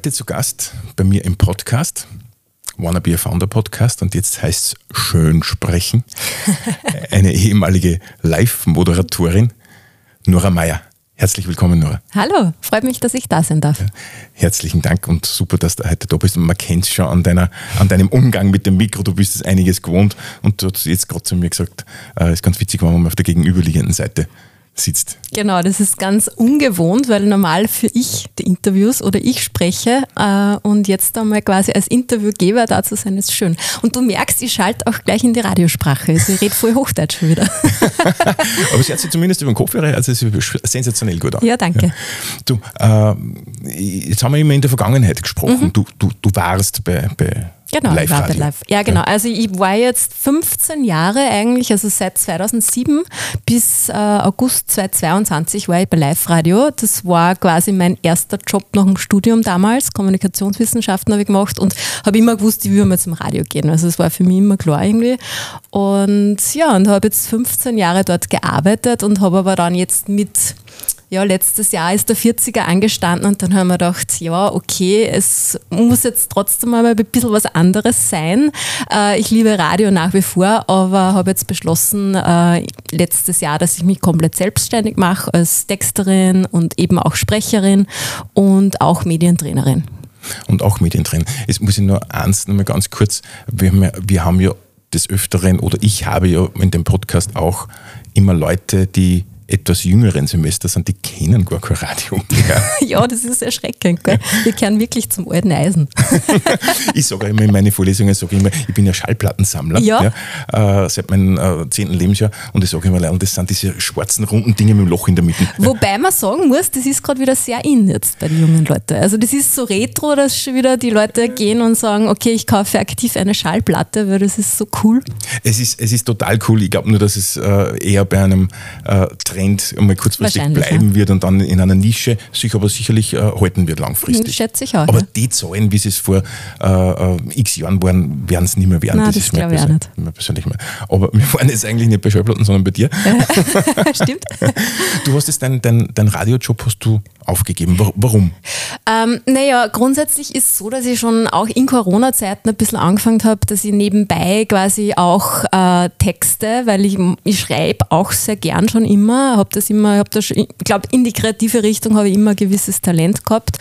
[0.00, 2.06] Heute zu Gast bei mir im Podcast,
[2.78, 6.04] Wanna Be a Founder Podcast und jetzt heißt es Schön sprechen.
[7.10, 9.52] Eine ehemalige Live-Moderatorin,
[10.24, 10.80] Nora Meyer.
[11.16, 12.00] Herzlich willkommen, Nora.
[12.14, 13.78] Hallo, freut mich, dass ich da sein darf.
[13.78, 13.86] Ja,
[14.32, 16.38] herzlichen Dank und super, dass du heute da bist.
[16.38, 19.02] Und man kennt es schon an, deiner, an deinem Umgang mit dem Mikro.
[19.02, 21.84] Du bist es einiges gewohnt und du hast jetzt gerade zu mir gesagt,
[22.16, 24.28] es äh, ist ganz witzig, wenn man auf der gegenüberliegenden Seite
[24.80, 25.18] sitzt.
[25.32, 30.56] Genau, das ist ganz ungewohnt, weil normal für ich die Interviews oder ich spreche äh,
[30.62, 33.56] und jetzt einmal quasi als Interviewgeber da zu sein, ist schön.
[33.82, 36.12] Und du merkst, ich schalte auch gleich in die Radiosprache.
[36.12, 37.42] Ich rede voll Hochdeutsch schon wieder.
[37.98, 41.44] Aber es hört sich zumindest über den Kopfhörer, also es ist sensationell gut an.
[41.44, 41.86] Ja, danke.
[41.86, 41.92] Ja.
[42.44, 43.14] Du, äh,
[43.78, 45.66] jetzt haben wir immer in der Vergangenheit gesprochen.
[45.66, 45.72] Mhm.
[45.72, 48.38] Du, du, du warst bei, bei Genau, live, -Radio.
[48.38, 48.62] live.
[48.68, 49.02] Ja, genau.
[49.02, 53.02] Also ich war jetzt 15 Jahre eigentlich, also seit 2007
[53.46, 56.70] bis äh, August 2022 war ich bei Live Radio.
[56.74, 59.92] Das war quasi mein erster Job nach dem Studium damals.
[59.92, 63.70] Kommunikationswissenschaften habe ich gemacht und habe immer gewusst, ich will mal zum Radio gehen.
[63.70, 65.16] Also es war für mich immer klar irgendwie.
[65.70, 70.56] Und ja, und habe jetzt 15 Jahre dort gearbeitet und habe aber dann jetzt mit
[71.10, 75.58] ja, letztes Jahr ist der 40er angestanden und dann haben wir gedacht, ja, okay, es
[75.68, 78.52] muss jetzt trotzdem mal ein bisschen was anderes sein.
[78.92, 83.76] Äh, ich liebe Radio nach wie vor, aber habe jetzt beschlossen, äh, letztes Jahr, dass
[83.76, 87.88] ich mich komplett selbstständig mache als Texterin und eben auch Sprecherin
[88.32, 89.82] und auch Medientrainerin.
[90.46, 91.32] Und auch Medientrainerin.
[91.48, 94.52] Jetzt muss ich nur eins noch mal ganz kurz, wir haben ja, wir haben ja
[94.94, 97.66] des Öfteren oder ich habe ja in dem Podcast auch
[98.14, 102.62] immer Leute, die etwas jüngeren Semester sind, die kennen gar kein Radio mehr.
[102.86, 104.04] ja, das ist erschreckend.
[104.04, 104.18] Gell?
[104.44, 105.88] Wir kehren wirklich zum alten Eisen.
[106.94, 110.12] ich sage immer in meinen Vorlesungen, sage immer, ich bin ja Schallplattensammler ja.
[110.52, 114.24] ja äh, seit meinem äh, zehnten Lebensjahr und ich sage immer, das sind diese schwarzen,
[114.24, 115.46] runden Dinge mit dem Loch in der Mitte.
[115.58, 118.94] Wobei man sagen muss, das ist gerade wieder sehr in jetzt bei den jungen Leuten.
[118.94, 122.46] Also das ist so retro, dass schon wieder die Leute gehen und sagen, okay, ich
[122.46, 125.00] kaufe aktiv eine Schallplatte, weil das ist so cool.
[125.42, 126.62] Es ist, es ist total cool.
[126.62, 128.48] Ich glaube nur, dass es äh, eher bei einem
[128.84, 130.94] äh, Trend Trend einmal kurzfristig bleiben ja.
[130.94, 134.34] wird und dann in einer Nische sich aber sicherlich äh, halten wird langfristig.
[134.34, 134.88] Schätze ich auch.
[134.88, 135.06] Aber ja.
[135.16, 136.22] die Zahlen, wie sie es vor
[136.62, 138.98] äh, äh, x Jahren waren, werden es nicht mehr werden.
[138.98, 140.58] Nein, das, das ist mir persönlich, mir persönlich mehr.
[140.88, 142.90] Aber wir waren jetzt eigentlich nicht bei Schallplatten, sondern bei dir.
[143.94, 144.24] Stimmt.
[145.04, 147.78] Du hast jetzt deinen dein, dein Radiojob hast du aufgegeben.
[147.94, 148.32] Warum?
[148.86, 153.22] Ähm, naja, grundsätzlich ist es so, dass ich schon auch in Corona-Zeiten ein bisschen angefangen
[153.24, 158.68] habe, dass ich nebenbei quasi auch äh, Texte, weil ich, ich schreibe auch sehr gern
[158.68, 162.14] schon immer, habe das immer, habe das, ich glaube, in die kreative Richtung habe ich
[162.14, 163.58] immer ein gewisses Talent gehabt.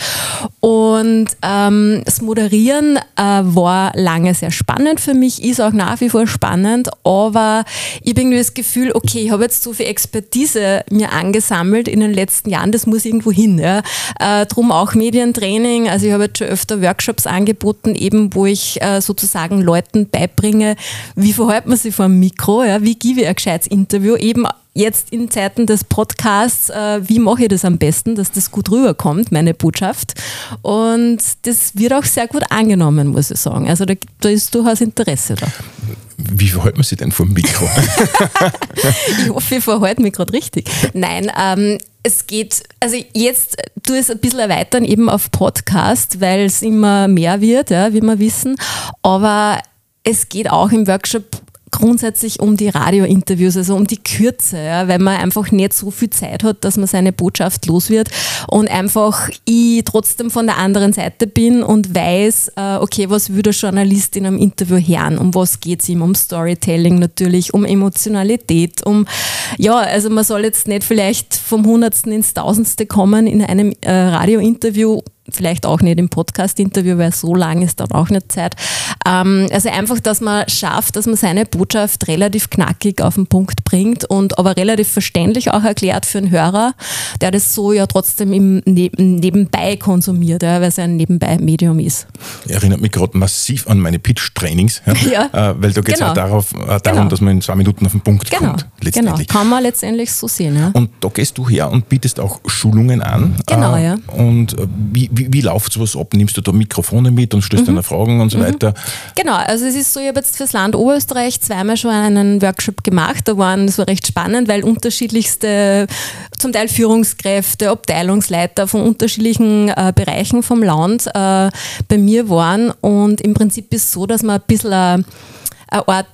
[0.60, 6.10] Und ähm, das Moderieren äh, war lange sehr spannend für mich, ist auch nach wie
[6.10, 7.64] vor spannend, aber
[8.02, 12.00] ich habe irgendwie das Gefühl, okay, ich habe jetzt so viel Expertise mir angesammelt in
[12.00, 13.60] den letzten Jahren, das muss irgendwo hin.
[13.60, 13.82] Ja.
[14.20, 15.90] Äh, drum auch Medientraining.
[15.90, 20.76] Also ich habe jetzt schon öfter Workshops angeboten, eben wo ich äh, sozusagen Leuten beibringe,
[21.16, 24.46] wie verhält man sich vor dem Mikro, ja, wie gebe ich ein gescheites Interview, eben
[24.74, 28.72] jetzt in Zeiten des Podcasts, äh, wie mache ich das am besten, dass das gut
[28.72, 30.14] rüberkommt, meine Botschaft.
[30.62, 33.68] Und das wird auch sehr gut angenommen, muss ich sagen.
[33.68, 35.48] Also da, da ist durchaus Interesse da.
[36.18, 37.66] Wie verhält man sich denn vor dem Mikro?
[39.24, 40.70] ich hoffe, ich verhalte mich gerade richtig.
[40.94, 46.46] Nein, ähm, es geht, also jetzt tu es ein bisschen erweitern eben auf Podcast, weil
[46.46, 48.56] es immer mehr wird, ja, wie wir wissen.
[49.02, 49.60] Aber
[50.04, 51.26] es geht auch im Workshop
[51.72, 56.10] grundsätzlich um die Radiointerviews, also um die Kürze, ja, weil man einfach nicht so viel
[56.10, 58.10] Zeit hat, dass man seine Botschaft los wird
[58.48, 63.52] und einfach ich trotzdem von der anderen Seite bin und weiß, äh, okay, was würde
[63.52, 68.86] Journalist in einem Interview hören, um was geht es ihm, um Storytelling natürlich, um Emotionalität,
[68.86, 69.06] um,
[69.58, 73.92] ja, also man soll jetzt nicht vielleicht vom Hundertsten ins Tausendste kommen in einem äh,
[73.92, 78.56] Radiointerview, vielleicht auch nicht im Podcast-Interview, weil so lange ist dann auch nicht Zeit.
[79.06, 83.64] Ähm, also einfach, dass man schafft, dass man seine Botschaft relativ knackig auf den Punkt
[83.64, 86.74] bringt und aber relativ verständlich auch erklärt für einen Hörer,
[87.22, 92.08] der das so ja trotzdem im Neben Nebenbei konsumiert, ja, weil es ein Nebenbei-Medium ist.
[92.48, 95.52] Erinnert mich gerade massiv an meine Pitch-Trainings, ja, ja.
[95.52, 96.12] Äh, weil da geht es genau.
[96.12, 97.10] auch darauf, äh, darum, genau.
[97.10, 98.52] dass man in zwei Minuten auf den Punkt genau.
[98.52, 98.66] kommt.
[98.80, 100.56] Genau, kann man letztendlich so sehen.
[100.56, 100.72] Ja.
[100.74, 103.36] Und da gehst du her und bietest auch Schulungen an.
[103.46, 103.98] Genau, äh, ja.
[104.08, 106.14] Und äh, wie, wie, wie läuft sowas ab?
[106.14, 107.72] Nimmst du da Mikrofone mit und stellst mhm.
[107.72, 108.44] deine Fragen und so mhm.
[108.44, 108.74] weiter?
[109.16, 112.84] Genau, also es ist so, ich habe jetzt fürs Land Oberösterreich zweimal schon einen Workshop
[112.84, 113.28] gemacht.
[113.28, 115.88] Da waren, das war recht spannend, weil unterschiedlichste,
[116.38, 121.50] zum Teil Führungskräfte, Abteilungsleiter von unterschiedlichen äh, Bereichen vom Land äh,
[121.88, 122.72] bei mir waren.
[122.82, 125.04] Und im Prinzip ist es so, dass man ein bisschen eine,
[125.70, 126.08] eine Art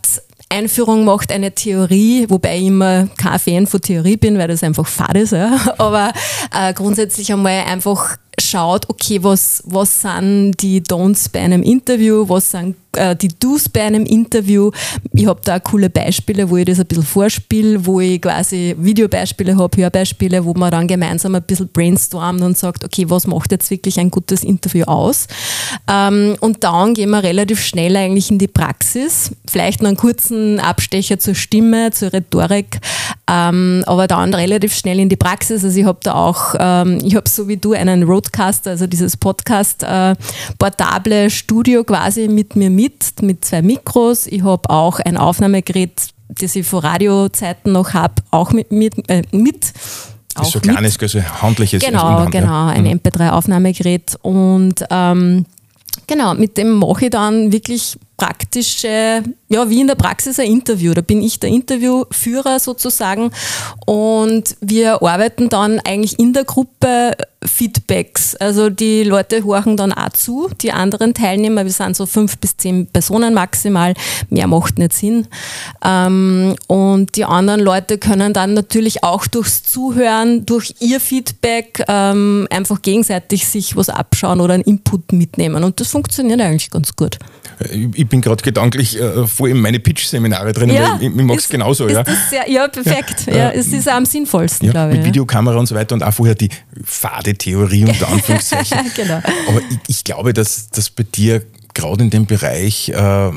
[0.49, 4.87] Einführung macht eine Theorie, wobei ich immer kein Fan von Theorie bin, weil das einfach
[4.87, 5.31] fad ist.
[5.31, 5.57] Ja.
[5.77, 6.11] Aber
[6.53, 12.51] äh, grundsätzlich einmal einfach schaut, okay, was, was sind die Don'ts bei einem Interview, was
[12.51, 14.71] sind äh, die Do's bei einem Interview.
[15.13, 18.75] Ich habe da auch coole Beispiele, wo ich das ein bisschen vorspiele, wo ich quasi
[18.77, 23.51] Videobeispiele habe, Hörbeispiele, wo man dann gemeinsam ein bisschen brainstormt und sagt, okay, was macht
[23.51, 25.27] jetzt wirklich ein gutes Interview aus?
[25.89, 29.31] Ähm, und dann gehen wir relativ schnell eigentlich in die Praxis.
[29.49, 32.79] Vielleicht noch einen kurzen Abstecher zur Stimme, zur Rhetorik,
[33.29, 35.63] ähm, aber dann relativ schnell in die Praxis.
[35.63, 39.17] Also ich habe da auch, ähm, ich habe so wie du einen Roadcaster, also dieses
[39.17, 40.15] Podcast äh,
[40.57, 42.84] portable Studio quasi mit mir mit,
[43.21, 44.27] mit zwei Mikros.
[44.27, 48.71] Ich habe auch ein Aufnahmegerät, das ich vor Radiozeiten noch habe, auch mit.
[48.71, 49.73] mit, äh, mit
[50.35, 51.81] das ist so ein kleines, also handliches.
[51.81, 52.99] Genau, also genau, ein mhm.
[52.99, 54.17] MP3-Aufnahmegerät.
[54.21, 55.45] Und ähm,
[56.07, 60.93] genau, mit dem mache ich dann wirklich praktische, ja, wie in der Praxis ein Interview.
[60.93, 63.31] Da bin ich der Interviewführer sozusagen
[63.85, 67.13] und wir arbeiten dann eigentlich in der Gruppe
[67.47, 68.35] Feedbacks.
[68.35, 71.65] Also die Leute horchen dann auch zu, die anderen Teilnehmer.
[71.65, 73.93] Wir sind so fünf bis zehn Personen maximal.
[74.29, 75.27] Mehr macht nicht Sinn.
[75.83, 82.47] Ähm, und die anderen Leute können dann natürlich auch durchs Zuhören, durch ihr Feedback ähm,
[82.49, 85.63] einfach gegenseitig sich was abschauen oder einen Input mitnehmen.
[85.63, 87.17] Und das funktioniert eigentlich ganz gut.
[87.69, 91.47] Ich bin gerade gedanklich äh, voll in meine Pitch-Seminare drin, ja, ich, ich mag es
[91.47, 91.87] genauso.
[91.87, 92.03] Ja.
[92.29, 93.27] Sehr, ja, perfekt.
[93.27, 94.97] Ja, ja, es ist am sinnvollsten, ja, glaube ich.
[94.97, 96.49] Mit Videokamera und so weiter und auch vorher die
[96.83, 98.91] fade Theorie unter Anführungszeichen.
[98.95, 99.21] genau.
[99.47, 101.43] Aber ich, ich glaube, dass das bei dir
[101.73, 103.31] gerade in dem Bereich äh,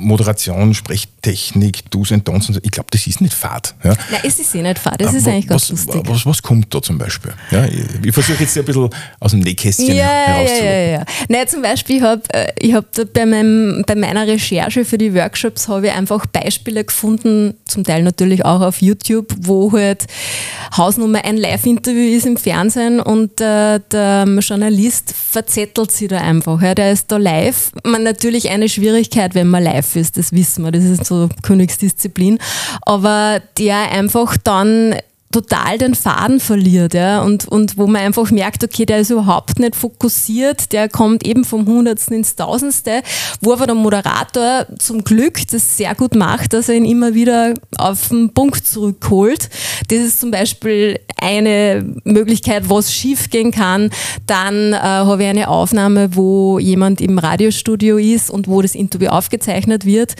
[0.00, 3.74] Moderation, Sprechtechnik, Do's and Don'ts, ich glaube, das ist nicht fad.
[3.84, 3.94] Ja.
[4.10, 6.02] Nein, es ist eh nicht fad, das ist eigentlich ganz was, lustig.
[6.06, 7.32] Was, was kommt da zum Beispiel?
[7.50, 10.64] Ja, ich, ich versuche jetzt ein bisschen aus dem Nähkästchen ja, herauszuholen.
[10.64, 11.04] Ja, ja, ja.
[11.28, 12.22] Nein, zum Beispiel, ich habe
[12.58, 17.54] ich hab bei, meinem, bei meiner Recherche für die Workshops habe ich einfach Beispiele gefunden,
[17.64, 20.06] zum Teil natürlich auch auf YouTube, wo halt
[20.76, 26.60] Hausnummer ein Live-Interview ist im Fernsehen und äh, der Journalist verzettelt sich da einfach.
[26.62, 30.64] Ja, der ist da live man natürlich eine Schwierigkeit, wenn man live ist, das wissen
[30.64, 32.38] wir, das ist so Königsdisziplin.
[32.82, 34.94] Aber der einfach dann
[35.32, 39.60] total den Faden verliert ja, und, und wo man einfach merkt, okay, der ist überhaupt
[39.60, 43.02] nicht fokussiert, der kommt eben vom Hundertsten ins Tausendste,
[43.40, 47.54] wo aber der Moderator zum Glück das sehr gut macht, dass er ihn immer wieder
[47.78, 49.48] auf den Punkt zurückholt.
[49.88, 53.90] Das ist zum Beispiel eine Möglichkeit, was schief gehen kann.
[54.26, 59.08] Dann äh, habe ich eine Aufnahme, wo jemand im Radiostudio ist und wo das Interview
[59.08, 60.16] aufgezeichnet wird,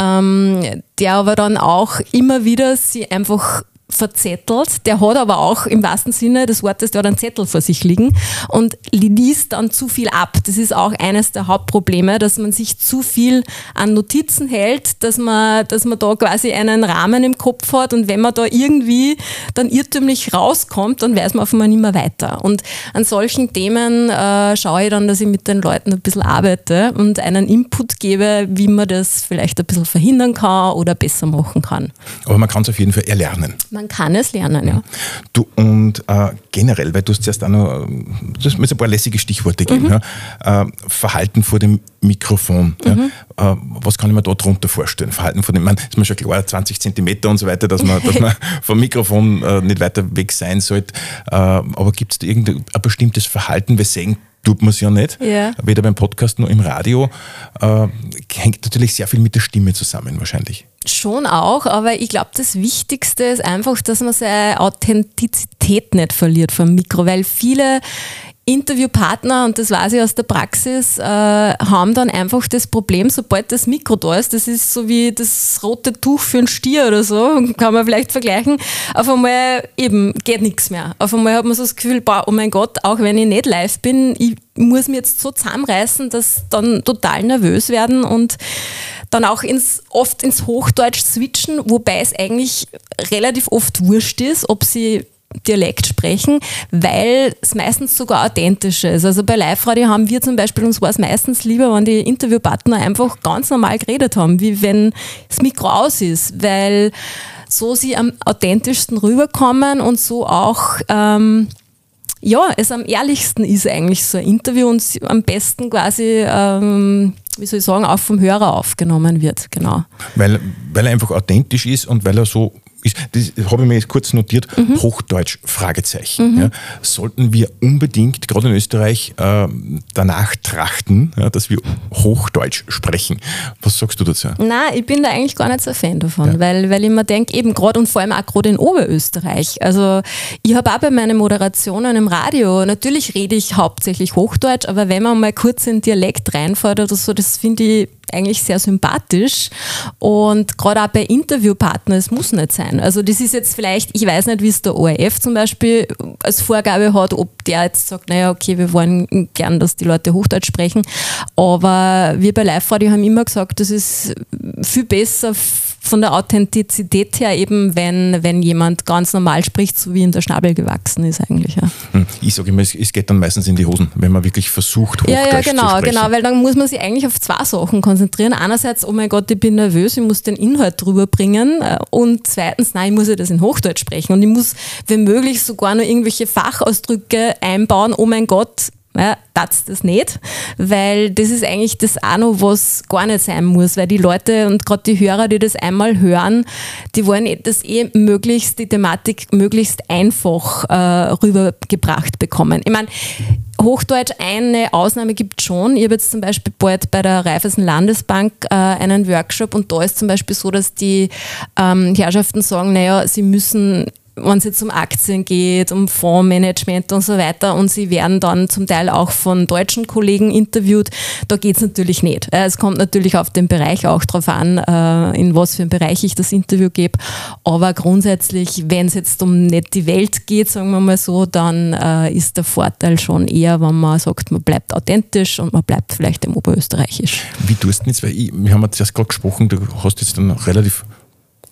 [0.00, 4.86] ähm, der aber dann auch immer wieder sie einfach verzettelt.
[4.86, 7.84] Der hat aber auch im wahrsten Sinne des Wortes, der hat einen Zettel vor sich
[7.84, 8.16] liegen
[8.48, 10.38] und liest dann zu viel ab.
[10.46, 13.44] Das ist auch eines der Hauptprobleme, dass man sich zu viel
[13.74, 18.08] an Notizen hält, dass man, dass man da quasi einen Rahmen im Kopf hat und
[18.08, 19.18] wenn man da irgendwie
[19.52, 22.44] dann irrtümlich rauskommt, dann weiß man auf einmal nicht mehr weiter.
[22.44, 22.62] Und
[22.94, 26.92] an solchen Themen äh, schaue ich dann, dass ich mit den Leuten ein bisschen arbeite
[26.96, 31.60] und einen Input gebe, wie man das vielleicht ein bisschen verhindern kann oder besser machen
[31.60, 31.92] kann.
[32.24, 33.54] Aber man kann es auf jeden Fall erlernen.
[33.74, 34.82] Man kann es lernen, ja.
[35.32, 38.86] Du, und äh, generell, weil du hast zuerst auch noch, du hast mir ein paar
[38.86, 40.00] lässige Stichworte gegeben, mhm.
[40.44, 42.76] ja, äh, Verhalten vor dem Mikrofon.
[42.84, 43.10] Mhm.
[43.36, 45.10] Ja, äh, was kann ich mir da drunter vorstellen?
[45.10, 48.00] Verhalten vor dem, man ist mir schon klar, 20 Zentimeter und so weiter, dass man,
[48.00, 50.94] dass man vom Mikrofon äh, nicht weiter weg sein sollte.
[51.32, 55.52] Äh, aber gibt es da irgendein bestimmtes Verhalten, weswegen tut man es ja nicht, ja.
[55.62, 57.10] weder beim Podcast noch im Radio.
[57.60, 57.88] Äh,
[58.32, 60.66] hängt natürlich sehr viel mit der Stimme zusammen wahrscheinlich.
[60.86, 66.52] Schon auch, aber ich glaube, das Wichtigste ist einfach, dass man seine Authentizität nicht verliert
[66.52, 67.80] vom Mikro, weil viele
[68.46, 73.50] Interviewpartner, und das weiß ich aus der Praxis, äh, haben dann einfach das Problem, sobald
[73.50, 77.04] das Mikro da ist, das ist so wie das rote Tuch für einen Stier oder
[77.04, 78.58] so, kann man vielleicht vergleichen,
[78.92, 80.94] auf einmal eben geht nichts mehr.
[80.98, 83.46] Auf einmal hat man so das Gefühl, boah, oh mein Gott, auch wenn ich nicht
[83.46, 88.36] live bin, ich muss mich jetzt so zusammenreißen, dass dann total nervös werden und
[89.10, 92.68] dann auch ins, oft ins Hochdeutsch switchen, wobei es eigentlich
[93.10, 95.06] relativ oft wurscht ist, ob sie
[95.46, 99.04] Dialekt sprechen, weil es meistens sogar authentischer ist.
[99.04, 102.76] Also bei Live-Radio haben wir zum Beispiel, uns war es meistens lieber, wenn die Interviewpartner
[102.76, 104.92] einfach ganz normal geredet haben, wie wenn
[105.28, 106.92] das Mikro aus ist, weil
[107.48, 111.48] so sie am authentischsten rüberkommen und so auch ähm,
[112.20, 117.46] ja, es am ehrlichsten ist eigentlich so ein Interview und am besten quasi ähm, wie
[117.46, 119.50] soll ich sagen, auch vom Hörer aufgenommen wird.
[119.50, 119.84] Genau.
[120.14, 120.40] Weil,
[120.72, 122.52] weil er einfach authentisch ist und weil er so
[123.12, 124.80] das habe ich mir jetzt kurz notiert, mhm.
[124.82, 126.34] Hochdeutsch, Fragezeichen.
[126.34, 126.42] Mhm.
[126.42, 126.50] Ja.
[126.82, 129.48] Sollten wir unbedingt, gerade in Österreich, äh,
[129.94, 131.58] danach trachten, ja, dass wir
[131.92, 133.20] Hochdeutsch sprechen.
[133.62, 134.28] Was sagst du dazu?
[134.38, 136.40] Na, ich bin da eigentlich gar nicht so ein Fan davon, ja.
[136.40, 139.62] weil, weil ich mir denke, eben gerade und vor allem auch gerade in Oberösterreich.
[139.62, 140.02] Also
[140.42, 145.02] ich habe auch bei meinen Moderationen im Radio, natürlich rede ich hauptsächlich Hochdeutsch, aber wenn
[145.02, 149.50] man mal kurz in Dialekt reinfährt oder so, das finde ich eigentlich sehr sympathisch
[149.98, 152.80] und gerade auch bei Interviewpartnern, es muss nicht sein.
[152.80, 155.86] Also das ist jetzt vielleicht, ich weiß nicht, wie es der ORF zum Beispiel
[156.22, 160.12] als Vorgabe hat, ob der jetzt sagt, naja, okay, wir wollen gern, dass die Leute
[160.12, 160.82] Hochdeutsch sprechen,
[161.36, 164.14] aber wir bei Live-Radio haben immer gesagt, das ist
[164.62, 165.34] viel besser
[165.84, 170.22] von der Authentizität her eben, wenn, wenn jemand ganz normal spricht, so wie in der
[170.22, 171.56] Schnabel gewachsen ist eigentlich.
[171.56, 171.70] Ja.
[171.92, 174.50] Hm, ich sage immer, es, es, geht dann meistens in die Hosen, wenn man wirklich
[174.50, 175.96] versucht, Hochdeutsch ja, ja, genau, zu sprechen.
[175.96, 178.32] genau, weil dann muss man sich eigentlich auf zwei Sachen konzentrieren.
[178.32, 182.26] Einerseits, oh mein Gott, ich bin nervös, ich muss den Inhalt drüber bringen äh, und
[182.26, 184.54] zweitens, nein, ich muss ja das in Hochdeutsch sprechen und ich muss,
[184.86, 190.20] wenn möglich, sogar nur irgendwelche Fachausdrücke einbauen, oh mein Gott, ja, das das nicht,
[190.56, 194.46] weil das ist eigentlich das auch noch, was gar nicht sein muss, weil die Leute
[194.46, 196.44] und gerade die Hörer, die das einmal hören,
[196.94, 202.60] die wollen eh, das eh möglichst, die Thematik möglichst einfach äh, rübergebracht bekommen.
[202.64, 202.86] Ich meine,
[203.60, 205.76] Hochdeutsch eine Ausnahme gibt schon.
[205.76, 209.82] Ich habe jetzt zum Beispiel bald bei der Raiffeisen Landesbank äh, einen Workshop und da
[209.82, 211.08] ist zum Beispiel so, dass die
[211.58, 213.86] ähm, Herrschaften sagen, naja, sie müssen
[214.16, 218.48] wenn es jetzt um Aktien geht, um Fondsmanagement und so weiter und sie werden dann
[218.48, 220.90] zum Teil auch von deutschen Kollegen interviewt,
[221.28, 222.28] da geht es natürlich nicht.
[222.30, 226.04] Es kommt natürlich auf den Bereich auch drauf an, äh, in was für einem Bereich
[226.04, 226.98] ich das Interview gebe,
[227.42, 231.72] aber grundsätzlich, wenn es jetzt um nicht die Welt geht, sagen wir mal so, dann
[231.72, 235.92] äh, ist der Vorteil schon eher, wenn man sagt, man bleibt authentisch und man bleibt
[235.94, 237.24] vielleicht im Oberösterreichisch.
[237.46, 240.16] Wie tust du jetzt, weil ich, wir haben jetzt erst gerade gesprochen, du hast jetzt
[240.16, 240.84] dann relativ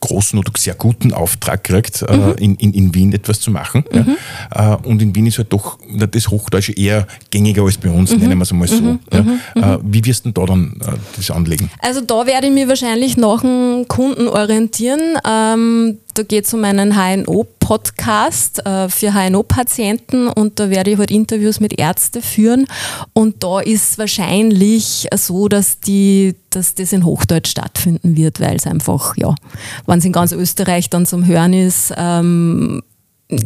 [0.03, 2.35] großen oder sehr guten Auftrag gekriegt, äh, mhm.
[2.39, 3.85] in, in, in Wien etwas zu machen.
[3.91, 4.17] Mhm.
[4.55, 4.75] Ja.
[4.75, 8.19] Äh, und in Wien ist halt doch das Hochdeutsche eher gängiger als bei uns, mhm.
[8.19, 8.81] nennen wir es einmal so.
[8.81, 8.99] Mhm.
[9.13, 9.23] Ja.
[9.23, 9.41] Mhm.
[9.55, 10.77] Äh, wie wirst du da dann
[11.17, 11.71] das anlegen?
[11.81, 15.19] Also da werde ich mich wahrscheinlich nach einem Kunden orientieren.
[15.27, 21.11] Ähm, da geht es um einen HNO-Podcast äh, für HNO-Patienten und da werde ich halt
[21.11, 22.67] Interviews mit Ärzten führen.
[23.13, 28.67] Und da ist wahrscheinlich so, dass, die, dass das in Hochdeutsch stattfinden wird, weil es
[28.67, 29.35] einfach, ja,
[29.87, 32.83] wenn es in ganz Österreich dann zum Hören ist, ähm,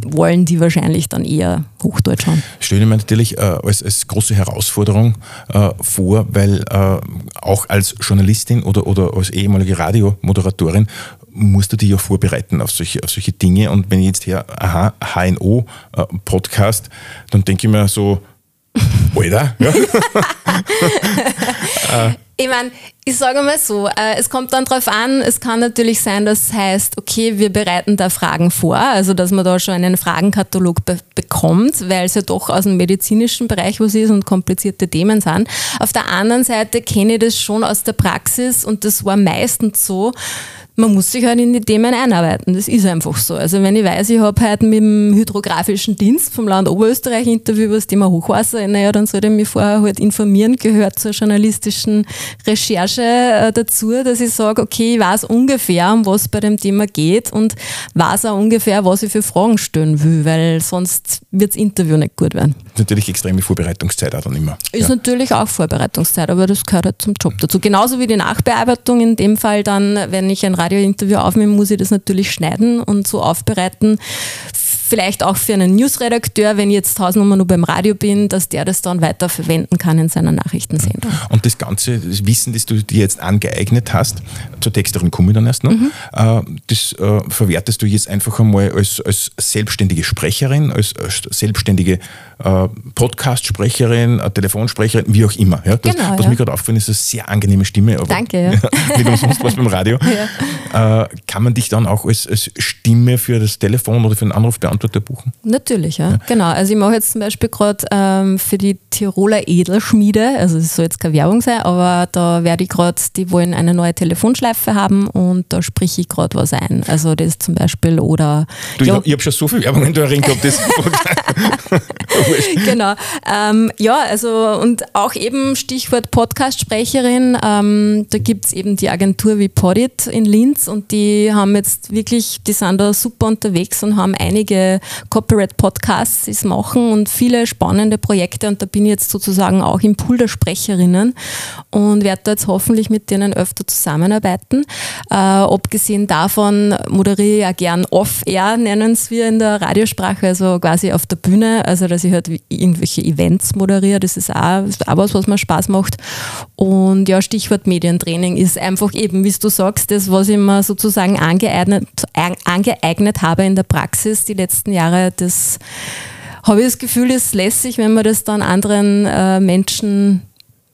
[0.04, 2.42] wollen die wahrscheinlich dann eher Hochdeutsch haben.
[2.58, 5.14] Stelle ich mir natürlich äh, als, als, große Herausforderung
[5.52, 6.99] äh, vor, weil äh,
[7.40, 10.88] auch als Journalistin oder, oder als ehemalige Radiomoderatorin
[11.37, 13.71] musst du dich ja vorbereiten auf solche, auf solche Dinge.
[13.71, 16.90] Und wenn ich jetzt her, aha, HNO-Podcast, äh,
[17.31, 18.21] dann denke ich mir so,
[19.14, 19.73] Alter, ja.
[21.93, 22.71] Äh, ich meine,
[23.05, 26.49] ich sage mal so, äh, es kommt dann darauf an, es kann natürlich sein, dass
[26.49, 30.85] es heißt, okay, wir bereiten da Fragen vor, also dass man da schon einen Fragenkatalog
[30.85, 35.23] be bekommt, weil es ja doch aus dem medizinischen Bereich was ist und komplizierte Themen
[35.23, 35.49] sind.
[35.81, 39.87] Auf der anderen Seite kenne ich das schon aus der Praxis und das war meistens
[39.87, 40.12] so,
[40.76, 42.54] man muss sich halt in die Themen einarbeiten.
[42.54, 43.35] Das ist einfach so.
[43.35, 47.64] Also wenn ich weiß, ich habe heute mit dem Hydrografischen Dienst vom Land Oberösterreich Interview
[47.64, 52.06] über das Thema Hochwasser, naja, dann sollte ich mich vorher halt informieren, gehört zur journalistischen
[52.47, 56.87] Recherche äh, dazu, dass ich sage, okay, ich weiß ungefähr, um was bei dem Thema
[56.87, 57.54] geht und
[57.95, 62.16] weiß auch ungefähr, was ich für Fragen stellen will, weil sonst wird das Interview nicht
[62.16, 62.54] gut werden.
[62.76, 64.59] Natürlich extreme Vorbereitungszeit auch dann immer.
[64.73, 64.95] Ist ja.
[64.95, 67.59] natürlich auch Vorbereitungszeit, aber das gehört halt zum Job dazu.
[67.59, 71.78] Genauso wie die Nachbearbeitung, in dem Fall dann, wenn ich ein Radiointerview aufnehmen, muss ich
[71.78, 73.99] das natürlich schneiden und so aufbereiten.
[74.88, 78.64] Vielleicht auch für einen Newsredakteur, wenn ich jetzt Hausnummer nur beim Radio bin, dass der
[78.64, 81.11] das dann weiter verwenden kann in seiner Nachrichtensendung.
[81.28, 84.23] Und das ganze das Wissen, das du dir jetzt angeeignet hast,
[84.61, 85.90] zur Texterin komme ich dann erst noch, mhm.
[86.12, 91.99] Äh, das äh, verwertest du jetzt einfach einmal als, als selbstständige Sprecherin, als, als selbstständige
[92.45, 95.62] äh, Podcast-Sprecherin, Telefonsprecherin, wie auch immer.
[95.64, 95.76] Ja?
[95.76, 96.31] Das, genau, was ja.
[96.31, 97.97] mir gerade aufgefallen ist, ist eine sehr angenehme Stimme.
[97.99, 98.40] Aber Danke.
[98.40, 98.50] Ja.
[98.97, 99.99] nicht umsonst was beim Radio.
[100.73, 101.09] Ja.
[101.26, 104.33] kann man dich dann auch als, als Stimme für das Telefon oder für einen
[104.76, 105.33] Anrufbeantworter buchen?
[105.42, 106.18] Natürlich, ja.
[106.26, 106.47] Genau.
[106.47, 110.85] Also ich mache jetzt zum Beispiel gerade ähm, für die Tiroler Edelschmiede, also es soll
[110.85, 115.09] jetzt keine Werbung sein, aber da werde ich gerade, die wollen eine neue Telefonschleife haben
[115.09, 116.85] und da spreche ich gerade was ein.
[116.87, 118.47] Also das zum Beispiel oder.
[118.78, 120.59] Du, ja, ich, ich habe schon so viel Werbung in der Ring gehabt, das
[122.64, 122.95] genau.
[123.30, 127.37] Ähm, ja, also und auch eben Stichwort Podcast-Sprecherin.
[127.42, 131.92] Ähm, da gibt es eben die Agentur wie Podit in Linz und die haben jetzt
[131.92, 134.80] wirklich, die sind da super unterwegs und haben einige viele
[135.11, 140.18] Corporate-Podcasts machen und viele spannende Projekte und da bin ich jetzt sozusagen auch im Pool
[140.18, 141.14] der Sprecherinnen
[141.70, 144.64] und werde da jetzt hoffentlich mit denen öfter zusammenarbeiten.
[145.11, 150.58] Äh, abgesehen davon moderiere ich ja gern Off-Air, nennen es wir in der Radiosprache, also
[150.58, 154.96] quasi auf der Bühne, also dass ich halt irgendwelche Events moderiere, das ist auch, auch
[154.96, 155.96] was, was mir Spaß macht.
[156.56, 161.18] Und ja, Stichwort Medientraining ist einfach eben, wie du sagst, das, was ich mir sozusagen
[161.18, 161.87] angeeignet,
[162.44, 165.58] angeeignet habe in der Praxis die letzten Jahre, das
[166.42, 170.22] habe ich das Gefühl, ist lässig, wenn man das dann anderen äh, Menschen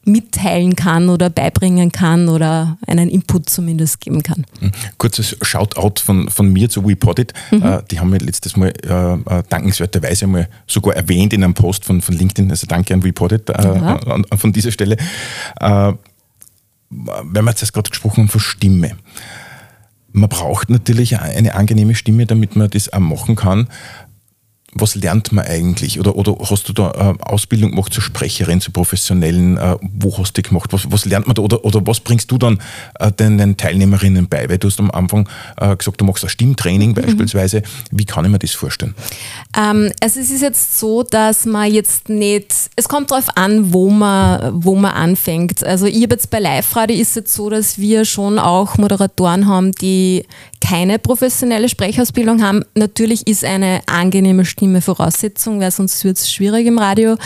[0.05, 4.45] mitteilen kann oder beibringen kann oder einen Input zumindest geben kann.
[4.59, 4.73] Hm.
[4.99, 7.33] Kurzes Shoutout von, von mir zu WePodit.
[7.53, 7.63] Mhm.
[7.63, 11.85] Äh, die haben mir letztes Mal äh, äh, dankenswerterweise mal sogar erwähnt in einem Post
[11.85, 12.51] von, von LinkedIn.
[12.51, 14.97] Also danke an WePodit äh, an, von dieser Stelle.
[15.61, 15.93] Äh,
[16.91, 18.97] wenn wir jetzt gerade gesprochen haben von Stimme.
[20.13, 23.69] Man braucht natürlich eine angenehme Stimme, damit man das auch machen kann
[24.75, 26.01] was lernt man eigentlich?
[26.01, 29.59] Oder, oder hast du da äh, Ausbildung gemacht zur Sprecherin, zur professionellen?
[29.59, 30.73] Äh, wo hast du gemacht?
[30.73, 31.43] Was, was lernt man da?
[31.43, 32.59] Oder, oder was bringst du dann
[32.99, 34.49] äh, den, den Teilnehmerinnen bei?
[34.49, 36.95] Weil du hast am Anfang äh, gesagt, du machst ein Stimmtraining mhm.
[36.95, 37.63] beispielsweise.
[37.91, 38.95] Wie kann ich mir das vorstellen?
[39.57, 43.91] Ähm, also es ist jetzt so, dass man jetzt nicht, es kommt darauf an, wo
[43.91, 45.63] man, wo man anfängt.
[45.65, 49.47] Also ich habe jetzt bei Live-Radio ist es jetzt so, dass wir schon auch Moderatoren
[49.47, 50.25] haben, die
[50.63, 52.65] keine professionelle Sprechausbildung haben.
[52.75, 57.17] Natürlich ist eine angenehme Stimme Voraussetzung, weil sonst wird es schwierig im Radio.